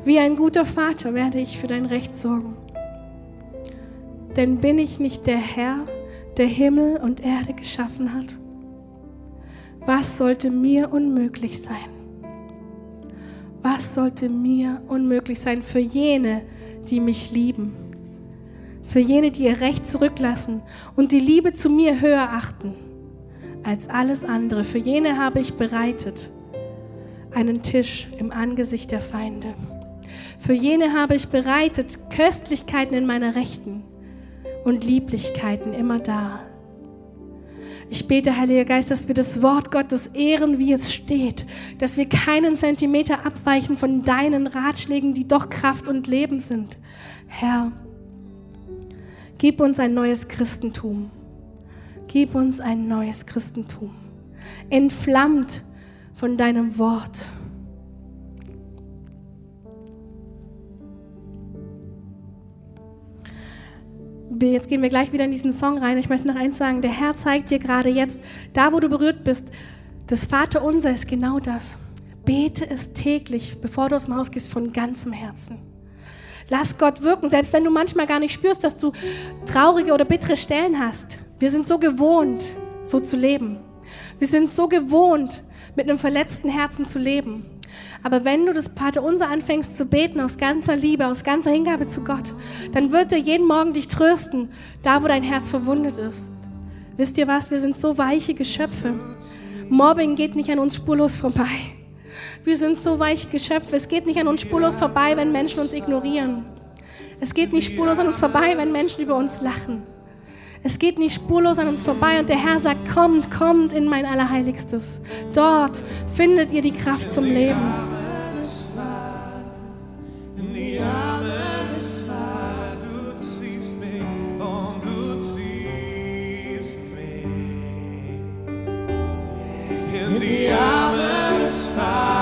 [0.06, 2.56] Wie ein guter Vater werde ich für dein Recht sorgen.
[4.36, 5.86] Denn bin ich nicht der Herr,
[6.38, 8.36] der Himmel und Erde geschaffen hat?
[9.86, 11.90] Was sollte mir unmöglich sein?
[13.62, 16.42] Was sollte mir unmöglich sein für jene,
[16.90, 17.74] die mich lieben?
[18.82, 20.62] Für jene, die ihr Recht zurücklassen
[20.96, 22.74] und die Liebe zu mir höher achten
[23.64, 24.64] als alles andere.
[24.64, 26.30] Für jene habe ich bereitet
[27.32, 29.54] einen Tisch im Angesicht der Feinde.
[30.40, 33.84] Für jene habe ich bereitet Köstlichkeiten in meiner Rechten
[34.66, 36.42] und Lieblichkeiten immer da.
[37.90, 41.46] Ich bete, Heiliger Geist, dass wir das Wort Gottes ehren, wie es steht,
[41.80, 46.78] dass wir keinen Zentimeter abweichen von deinen Ratschlägen, die doch Kraft und Leben sind.
[47.28, 47.72] Herr,
[49.38, 51.12] gib uns ein neues Christentum.
[52.14, 53.90] Gib uns ein neues Christentum.
[54.70, 55.64] Entflammt
[56.14, 57.18] von deinem Wort.
[64.40, 65.98] Jetzt gehen wir gleich wieder in diesen Song rein.
[65.98, 66.84] Ich möchte noch eins sagen.
[66.84, 68.22] Der Herr zeigt dir gerade jetzt,
[68.54, 69.48] da wo du berührt bist,
[70.06, 71.80] das Vaterunser ist genau das.
[72.26, 75.58] Bete es täglich, bevor du aus dem Haus gehst, von ganzem Herzen.
[76.48, 78.92] Lass Gott wirken, selbst wenn du manchmal gar nicht spürst, dass du
[79.48, 81.18] traurige oder bittere Stellen hast.
[81.44, 83.58] Wir sind so gewohnt, so zu leben.
[84.18, 85.44] Wir sind so gewohnt,
[85.76, 87.44] mit einem verletzten Herzen zu leben.
[88.02, 92.06] Aber wenn du das Vaterunser anfängst zu beten aus ganzer Liebe, aus ganzer Hingabe zu
[92.06, 92.34] Gott,
[92.72, 94.52] dann wird er jeden Morgen dich trösten,
[94.84, 96.32] da wo dein Herz verwundet ist.
[96.96, 97.52] Wisst ihr was?
[97.52, 98.94] Wir sind so weiche Geschöpfe.
[99.68, 101.60] Mobbing geht nicht an uns spurlos vorbei.
[102.46, 103.76] Wir sind so weiche Geschöpfe.
[103.76, 106.46] Es geht nicht an uns spurlos vorbei, wenn Menschen uns ignorieren.
[107.20, 109.84] Es geht nicht spurlos an uns vorbei, wenn Menschen über uns lachen.
[110.66, 114.06] Es geht nicht spurlos an uns vorbei und der Herr sagt, kommt, kommt in mein
[114.06, 115.02] Allerheiligstes.
[115.34, 115.84] Dort
[116.16, 117.60] findet ihr die Kraft zum Leben.
[120.36, 121.34] In die Arme
[131.42, 132.13] des Vaters,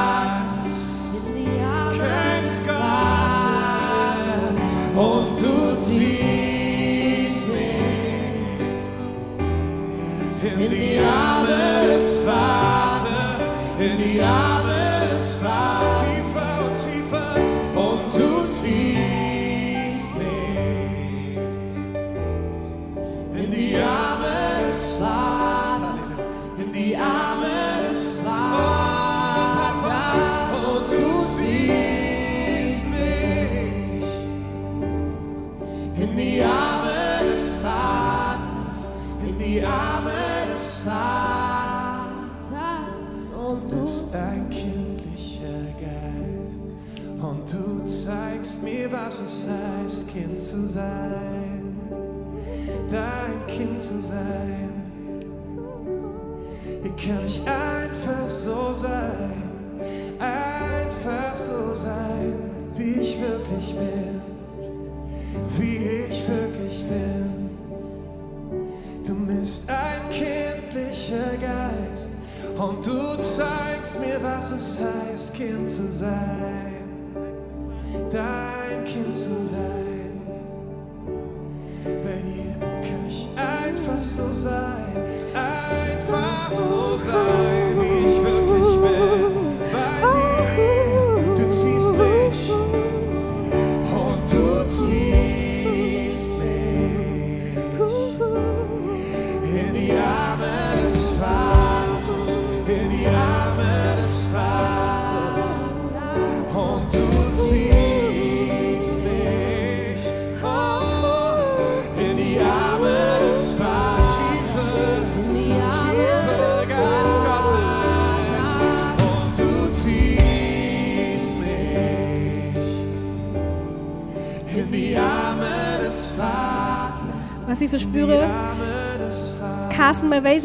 [10.71, 13.41] die Arme des Vaters,
[13.77, 16.00] in die Arme des Vaters,
[48.91, 51.75] was es heißt, Kind zu sein,
[52.89, 54.69] dein Kind zu sein.
[56.83, 59.43] Hier kann ich einfach so sein,
[60.19, 62.33] einfach so sein,
[62.75, 64.21] wie ich wirklich bin,
[65.57, 65.77] wie
[66.09, 67.49] ich wirklich bin.
[69.05, 72.11] Du bist ein kindlicher Geist.
[72.57, 76.70] Und du zeigst mir, was es heißt, Kind zu sein,
[78.09, 80.21] dein Kind zu sein.
[81.83, 84.95] Bei dir kann ich einfach so sein,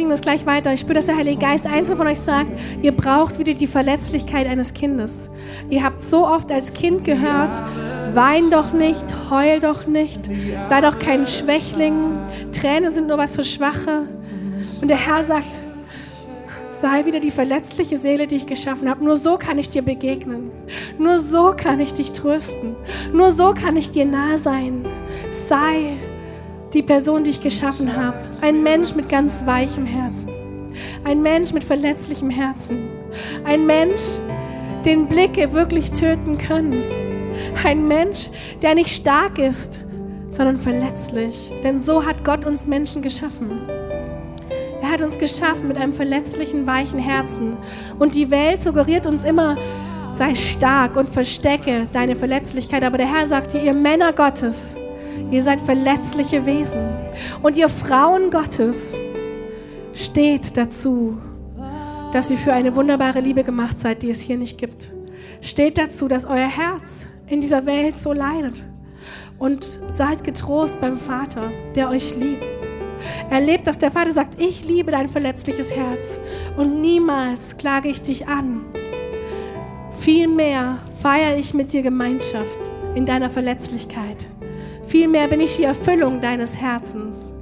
[0.07, 0.72] singen das gleich weiter.
[0.72, 2.46] Ich spüre, dass der Heilige Geist einzeln von euch sagt,
[2.80, 5.28] ihr braucht wieder die Verletzlichkeit eines Kindes.
[5.68, 7.61] Ihr habt so oft als Kind gehört,
[8.14, 10.20] wein doch nicht, heul doch nicht,
[10.68, 11.94] sei doch kein Schwächling,
[12.52, 14.07] Tränen sind nur was für Schwache.
[14.80, 15.57] Und der Herr sagt,
[16.80, 19.04] sei wieder die verletzliche Seele, die ich geschaffen habe.
[19.04, 20.52] Nur so kann ich dir begegnen.
[20.98, 22.76] Nur so kann ich dich trösten.
[23.12, 24.86] Nur so kann ich dir nah sein.
[25.48, 25.96] Sei
[26.72, 28.16] die Person, die ich geschaffen habe.
[28.42, 30.30] Ein Mensch mit ganz weichem Herzen.
[31.04, 32.88] Ein Mensch mit verletzlichem Herzen.
[33.44, 34.02] Ein Mensch,
[34.84, 36.82] den Blicke wirklich töten können.
[37.64, 38.30] Ein Mensch,
[38.62, 39.80] der nicht stark ist,
[40.30, 41.52] sondern verletzlich.
[41.62, 43.62] Denn so hat Gott uns Menschen geschaffen.
[44.82, 47.56] Er hat uns geschaffen mit einem verletzlichen, weichen Herzen.
[47.98, 49.56] Und die Welt suggeriert uns immer,
[50.12, 52.84] sei stark und verstecke deine Verletzlichkeit.
[52.84, 54.76] Aber der Herr sagt dir, ihr Männer Gottes,
[55.30, 56.80] ihr seid verletzliche Wesen.
[57.42, 58.94] Und ihr Frauen Gottes,
[59.96, 61.18] steht dazu,
[62.12, 64.92] dass ihr für eine wunderbare Liebe gemacht seid, die es hier nicht gibt.
[65.40, 68.64] Steht dazu, dass euer Herz in dieser Welt so leidet.
[69.38, 72.44] Und seid getrost beim Vater, der euch liebt.
[73.30, 76.18] Erlebt, dass der Vater sagt, ich liebe dein verletzliches Herz
[76.56, 78.64] und niemals klage ich dich an.
[79.98, 82.58] Vielmehr feiere ich mit dir Gemeinschaft
[82.94, 84.28] in deiner Verletzlichkeit.
[84.87, 87.34] Vielmehr bin ich die Erfüllung deines Herzens.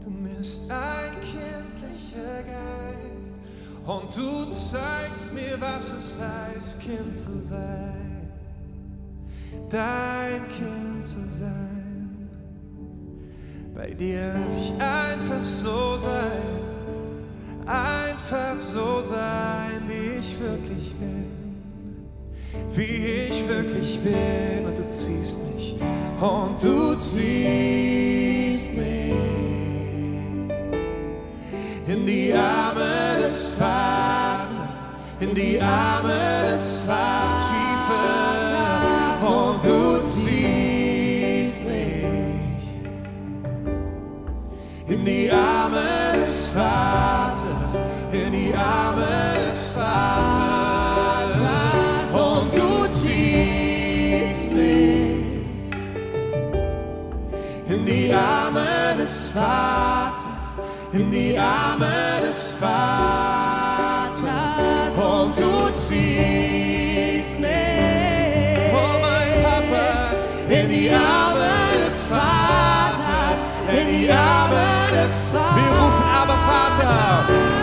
[0.00, 3.34] Du bist ein kindlicher Geist
[3.84, 8.30] und du zeigst mir, was es heißt, Kind zu sein,
[9.68, 12.28] dein Kind zu sein.
[13.74, 16.75] Bei dir darf ich einfach so sein,
[17.66, 21.26] einfach so sein, wie ich wirklich bin,
[22.74, 24.66] wie ich wirklich bin.
[24.66, 25.76] Und du ziehst mich.
[26.20, 29.12] Und du ziehst mich.
[31.88, 42.64] In die Arme des Vaters, in die Arme des Vaters, tiefer und du ziehst mich.
[44.88, 47.15] In die Arme des Vaters,
[48.24, 51.36] in die Arme des Vaters
[52.12, 54.52] und du ziehst
[57.68, 60.58] in die Arme des Vaters,
[60.92, 64.22] in die Arme des Vaters
[64.96, 70.14] und du ziehst oh mein Papa,
[70.48, 73.38] in die Arme des Vaters,
[73.70, 75.56] in die Arme des Vaters.
[75.56, 77.55] Wir rufen aber Vater,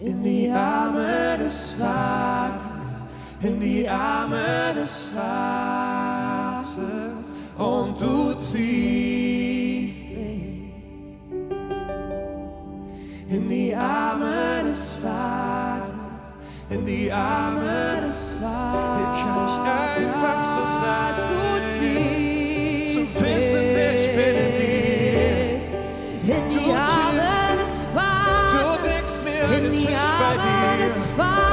[0.00, 3.04] in die Arme des Vaters,
[3.40, 6.78] in die Arme des Vaters
[7.56, 10.68] und du ziehst mich
[13.28, 16.38] in die Arme des Vaters,
[16.70, 18.96] in die Arme des Vaters.
[18.96, 19.58] Hier kann ich
[20.06, 21.14] einfach so sein.
[21.28, 21.40] Du
[21.78, 22.17] ziehst
[30.18, 30.86] bei Arme dir.
[30.86, 31.47] des Das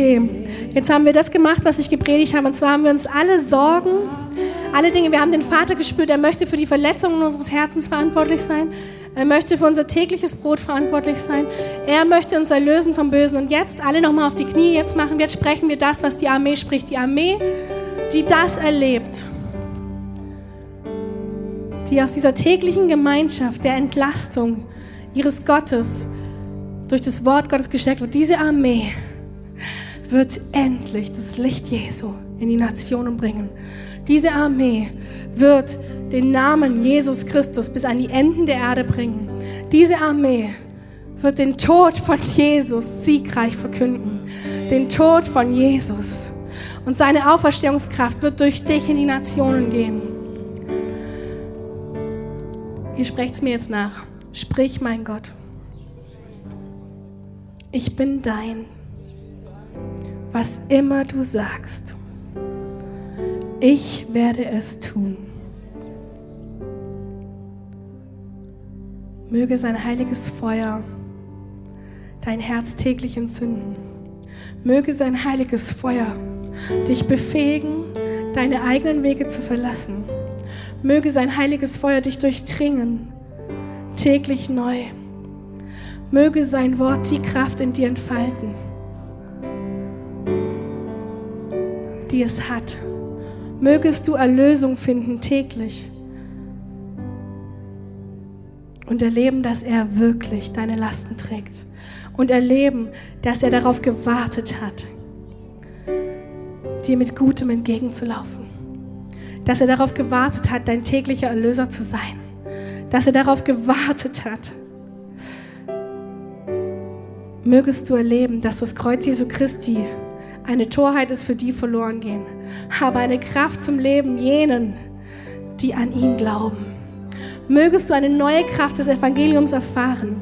[0.00, 0.18] Okay,
[0.72, 2.46] jetzt haben wir das gemacht, was ich gepredigt habe.
[2.46, 3.90] Und zwar haben wir uns alle Sorgen,
[4.72, 8.40] alle Dinge, wir haben den Vater gespürt, er möchte für die Verletzungen unseres Herzens verantwortlich
[8.40, 8.72] sein.
[9.14, 11.44] Er möchte für unser tägliches Brot verantwortlich sein.
[11.86, 13.36] Er möchte uns erlösen vom Bösen.
[13.36, 15.20] Und jetzt alle nochmal auf die Knie jetzt machen.
[15.20, 16.88] Jetzt sprechen wir das, was die Armee spricht.
[16.88, 17.36] Die Armee,
[18.10, 19.26] die das erlebt.
[21.90, 24.64] Die aus dieser täglichen Gemeinschaft der Entlastung
[25.12, 26.06] ihres Gottes
[26.88, 28.14] durch das Wort Gottes gesteckt wird.
[28.14, 28.92] Diese Armee
[30.10, 33.48] wird endlich das Licht Jesu in die Nationen bringen.
[34.08, 34.88] Diese Armee
[35.34, 35.78] wird
[36.10, 39.28] den Namen Jesus Christus bis an die Enden der Erde bringen.
[39.70, 40.50] Diese Armee
[41.18, 44.20] wird den Tod von Jesus siegreich verkünden.
[44.70, 46.32] Den Tod von Jesus.
[46.86, 50.02] Und seine Auferstehungskraft wird durch dich in die Nationen gehen.
[52.96, 54.04] Ihr sprecht es mir jetzt nach.
[54.32, 55.32] Sprich, mein Gott.
[57.72, 58.64] Ich bin dein
[60.32, 61.94] was immer du sagst.
[63.60, 65.16] Ich werde es tun.
[69.28, 70.82] Möge sein heiliges Feuer
[72.24, 73.76] dein Herz täglich entzünden.
[74.64, 76.14] Möge sein heiliges Feuer
[76.86, 77.84] dich befähigen,
[78.34, 80.04] deine eigenen Wege zu verlassen.
[80.82, 83.08] Möge sein heiliges Feuer dich durchdringen,
[83.96, 84.76] täglich neu.
[86.10, 88.69] Möge sein Wort die Kraft in dir entfalten.
[92.10, 92.78] Die es hat.
[93.60, 95.90] Mögest du Erlösung finden täglich
[98.86, 101.66] und erleben, dass er wirklich deine Lasten trägt
[102.16, 102.88] und erleben,
[103.22, 104.86] dass er darauf gewartet hat,
[106.86, 108.46] dir mit Gutem entgegenzulaufen,
[109.44, 112.18] dass er darauf gewartet hat, dein täglicher Erlöser zu sein,
[112.90, 114.52] dass er darauf gewartet hat.
[117.44, 119.78] Mögest du erleben, dass das Kreuz Jesu Christi
[120.50, 122.26] eine Torheit ist für die verloren gehen,
[122.80, 124.74] aber eine Kraft zum Leben jenen,
[125.60, 126.66] die an ihn glauben.
[127.46, 130.20] Mögest du eine neue Kraft des Evangeliums erfahren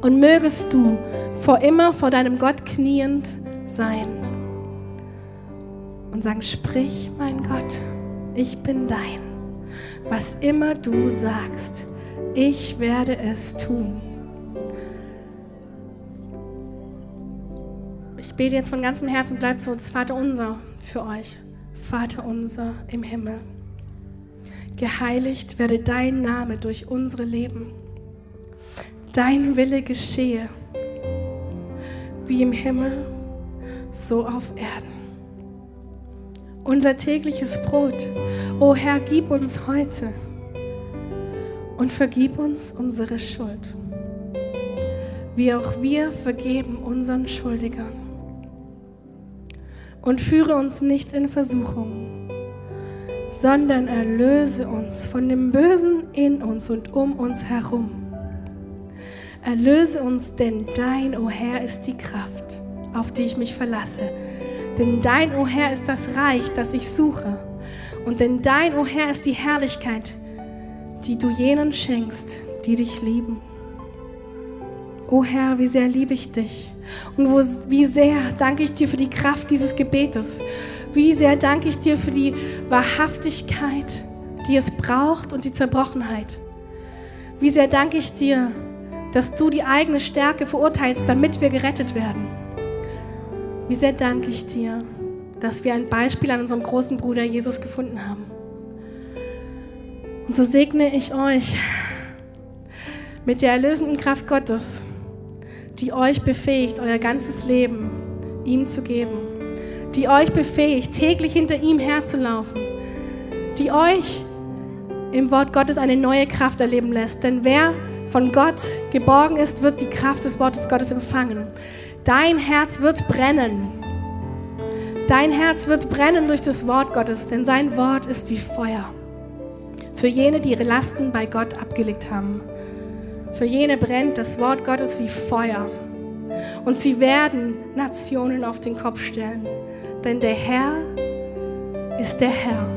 [0.00, 0.96] und mögest du
[1.40, 3.28] vor immer vor deinem Gott kniend
[3.66, 4.08] sein
[6.10, 7.76] und sagen, sprich mein Gott,
[8.34, 9.20] ich bin dein.
[10.08, 11.86] Was immer du sagst,
[12.32, 14.00] ich werde es tun.
[18.20, 21.38] Ich bete jetzt von ganzem Herzen, bleibt zu uns, Vater unser, für euch.
[21.88, 23.38] Vater unser im Himmel.
[24.76, 27.72] Geheiligt werde dein Name durch unsere Leben.
[29.12, 30.48] Dein Wille geschehe,
[32.26, 33.06] wie im Himmel,
[33.90, 34.88] so auf Erden.
[36.64, 38.06] Unser tägliches Brot,
[38.58, 40.12] o Herr, gib uns heute
[41.78, 43.74] und vergib uns unsere Schuld,
[45.36, 48.07] wie auch wir vergeben unseren Schuldigern.
[50.08, 52.30] Und führe uns nicht in Versuchung,
[53.30, 57.90] sondern erlöse uns von dem Bösen in uns und um uns herum.
[59.44, 62.62] Erlöse uns, denn dein, o Herr, ist die Kraft,
[62.94, 64.10] auf die ich mich verlasse.
[64.78, 67.38] Denn dein, o Herr, ist das Reich, das ich suche.
[68.06, 70.14] Und denn dein, o Herr, ist die Herrlichkeit,
[71.06, 73.42] die du jenen schenkst, die dich lieben.
[75.10, 76.72] O Herr, wie sehr liebe ich dich.
[77.16, 80.40] Und wo, wie sehr danke ich dir für die Kraft dieses Gebetes.
[80.92, 82.34] Wie sehr danke ich dir für die
[82.68, 84.04] Wahrhaftigkeit,
[84.48, 86.38] die es braucht und die Zerbrochenheit.
[87.40, 88.50] Wie sehr danke ich dir,
[89.12, 92.26] dass du die eigene Stärke verurteilst, damit wir gerettet werden.
[93.68, 94.82] Wie sehr danke ich dir,
[95.40, 98.24] dass wir ein Beispiel an unserem großen Bruder Jesus gefunden haben.
[100.26, 101.54] Und so segne ich euch
[103.24, 104.82] mit der erlösenden Kraft Gottes,
[105.78, 107.90] die euch befähigt, euer ganzes Leben
[108.44, 109.18] ihm zu geben,
[109.94, 112.60] die euch befähigt, täglich hinter ihm herzulaufen,
[113.58, 114.24] die euch
[115.12, 117.22] im Wort Gottes eine neue Kraft erleben lässt.
[117.22, 117.72] Denn wer
[118.10, 118.60] von Gott
[118.90, 121.46] geborgen ist, wird die Kraft des Wortes Gottes empfangen.
[122.04, 123.84] Dein Herz wird brennen.
[125.08, 128.84] Dein Herz wird brennen durch das Wort Gottes, denn sein Wort ist wie Feuer.
[129.96, 132.42] Für jene, die ihre Lasten bei Gott abgelegt haben.
[133.38, 135.70] Für jene brennt das Wort Gottes wie Feuer.
[136.64, 139.46] Und sie werden Nationen auf den Kopf stellen.
[140.02, 140.74] Denn der Herr
[142.00, 142.68] ist der Herr.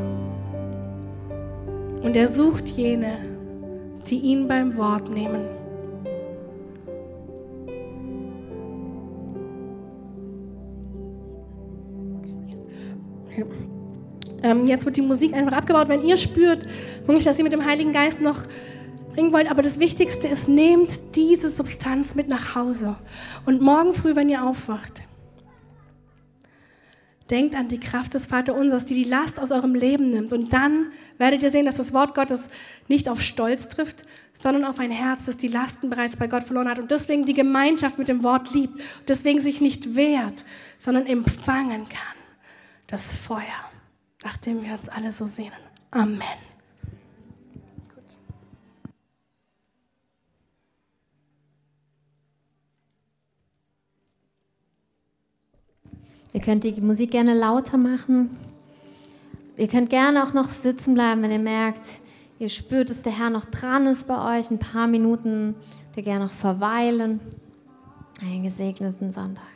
[2.04, 3.18] Und er sucht jene,
[4.06, 5.42] die ihn beim Wort nehmen.
[14.44, 15.90] Ähm, jetzt wird die Musik einfach abgebaut.
[15.90, 16.68] Wenn ihr spürt,
[17.08, 18.44] dass ihr mit dem Heiligen Geist noch
[19.14, 22.96] bringen wollt, aber das Wichtigste ist, nehmt diese Substanz mit nach Hause.
[23.46, 25.04] Und morgen früh, wenn ihr aufwacht,
[27.32, 30.34] denkt an die Kraft des Vaterunsers, die die Last aus eurem Leben nimmt.
[30.34, 32.50] Und dann werdet ihr sehen, dass das Wort Gottes
[32.90, 36.68] nicht auf Stolz trifft, sondern auf ein Herz, das die Lasten bereits bei Gott verloren
[36.68, 40.44] hat und deswegen die Gemeinschaft mit dem Wort liebt, deswegen sich nicht wehrt,
[40.78, 42.18] sondern empfangen kann.
[42.88, 43.42] Das Feuer,
[44.24, 45.52] nach dem wir uns alle so sehnen.
[45.92, 46.51] Amen.
[56.34, 58.38] Ihr könnt die Musik gerne lauter machen.
[59.58, 61.86] Ihr könnt gerne auch noch sitzen bleiben, wenn ihr merkt,
[62.40, 64.50] ihr spürt, dass der Herr noch dran ist bei euch.
[64.50, 65.56] Ein paar Minuten,
[65.96, 67.20] der gerne noch verweilen.
[68.22, 69.51] Einen gesegneten Sonntag.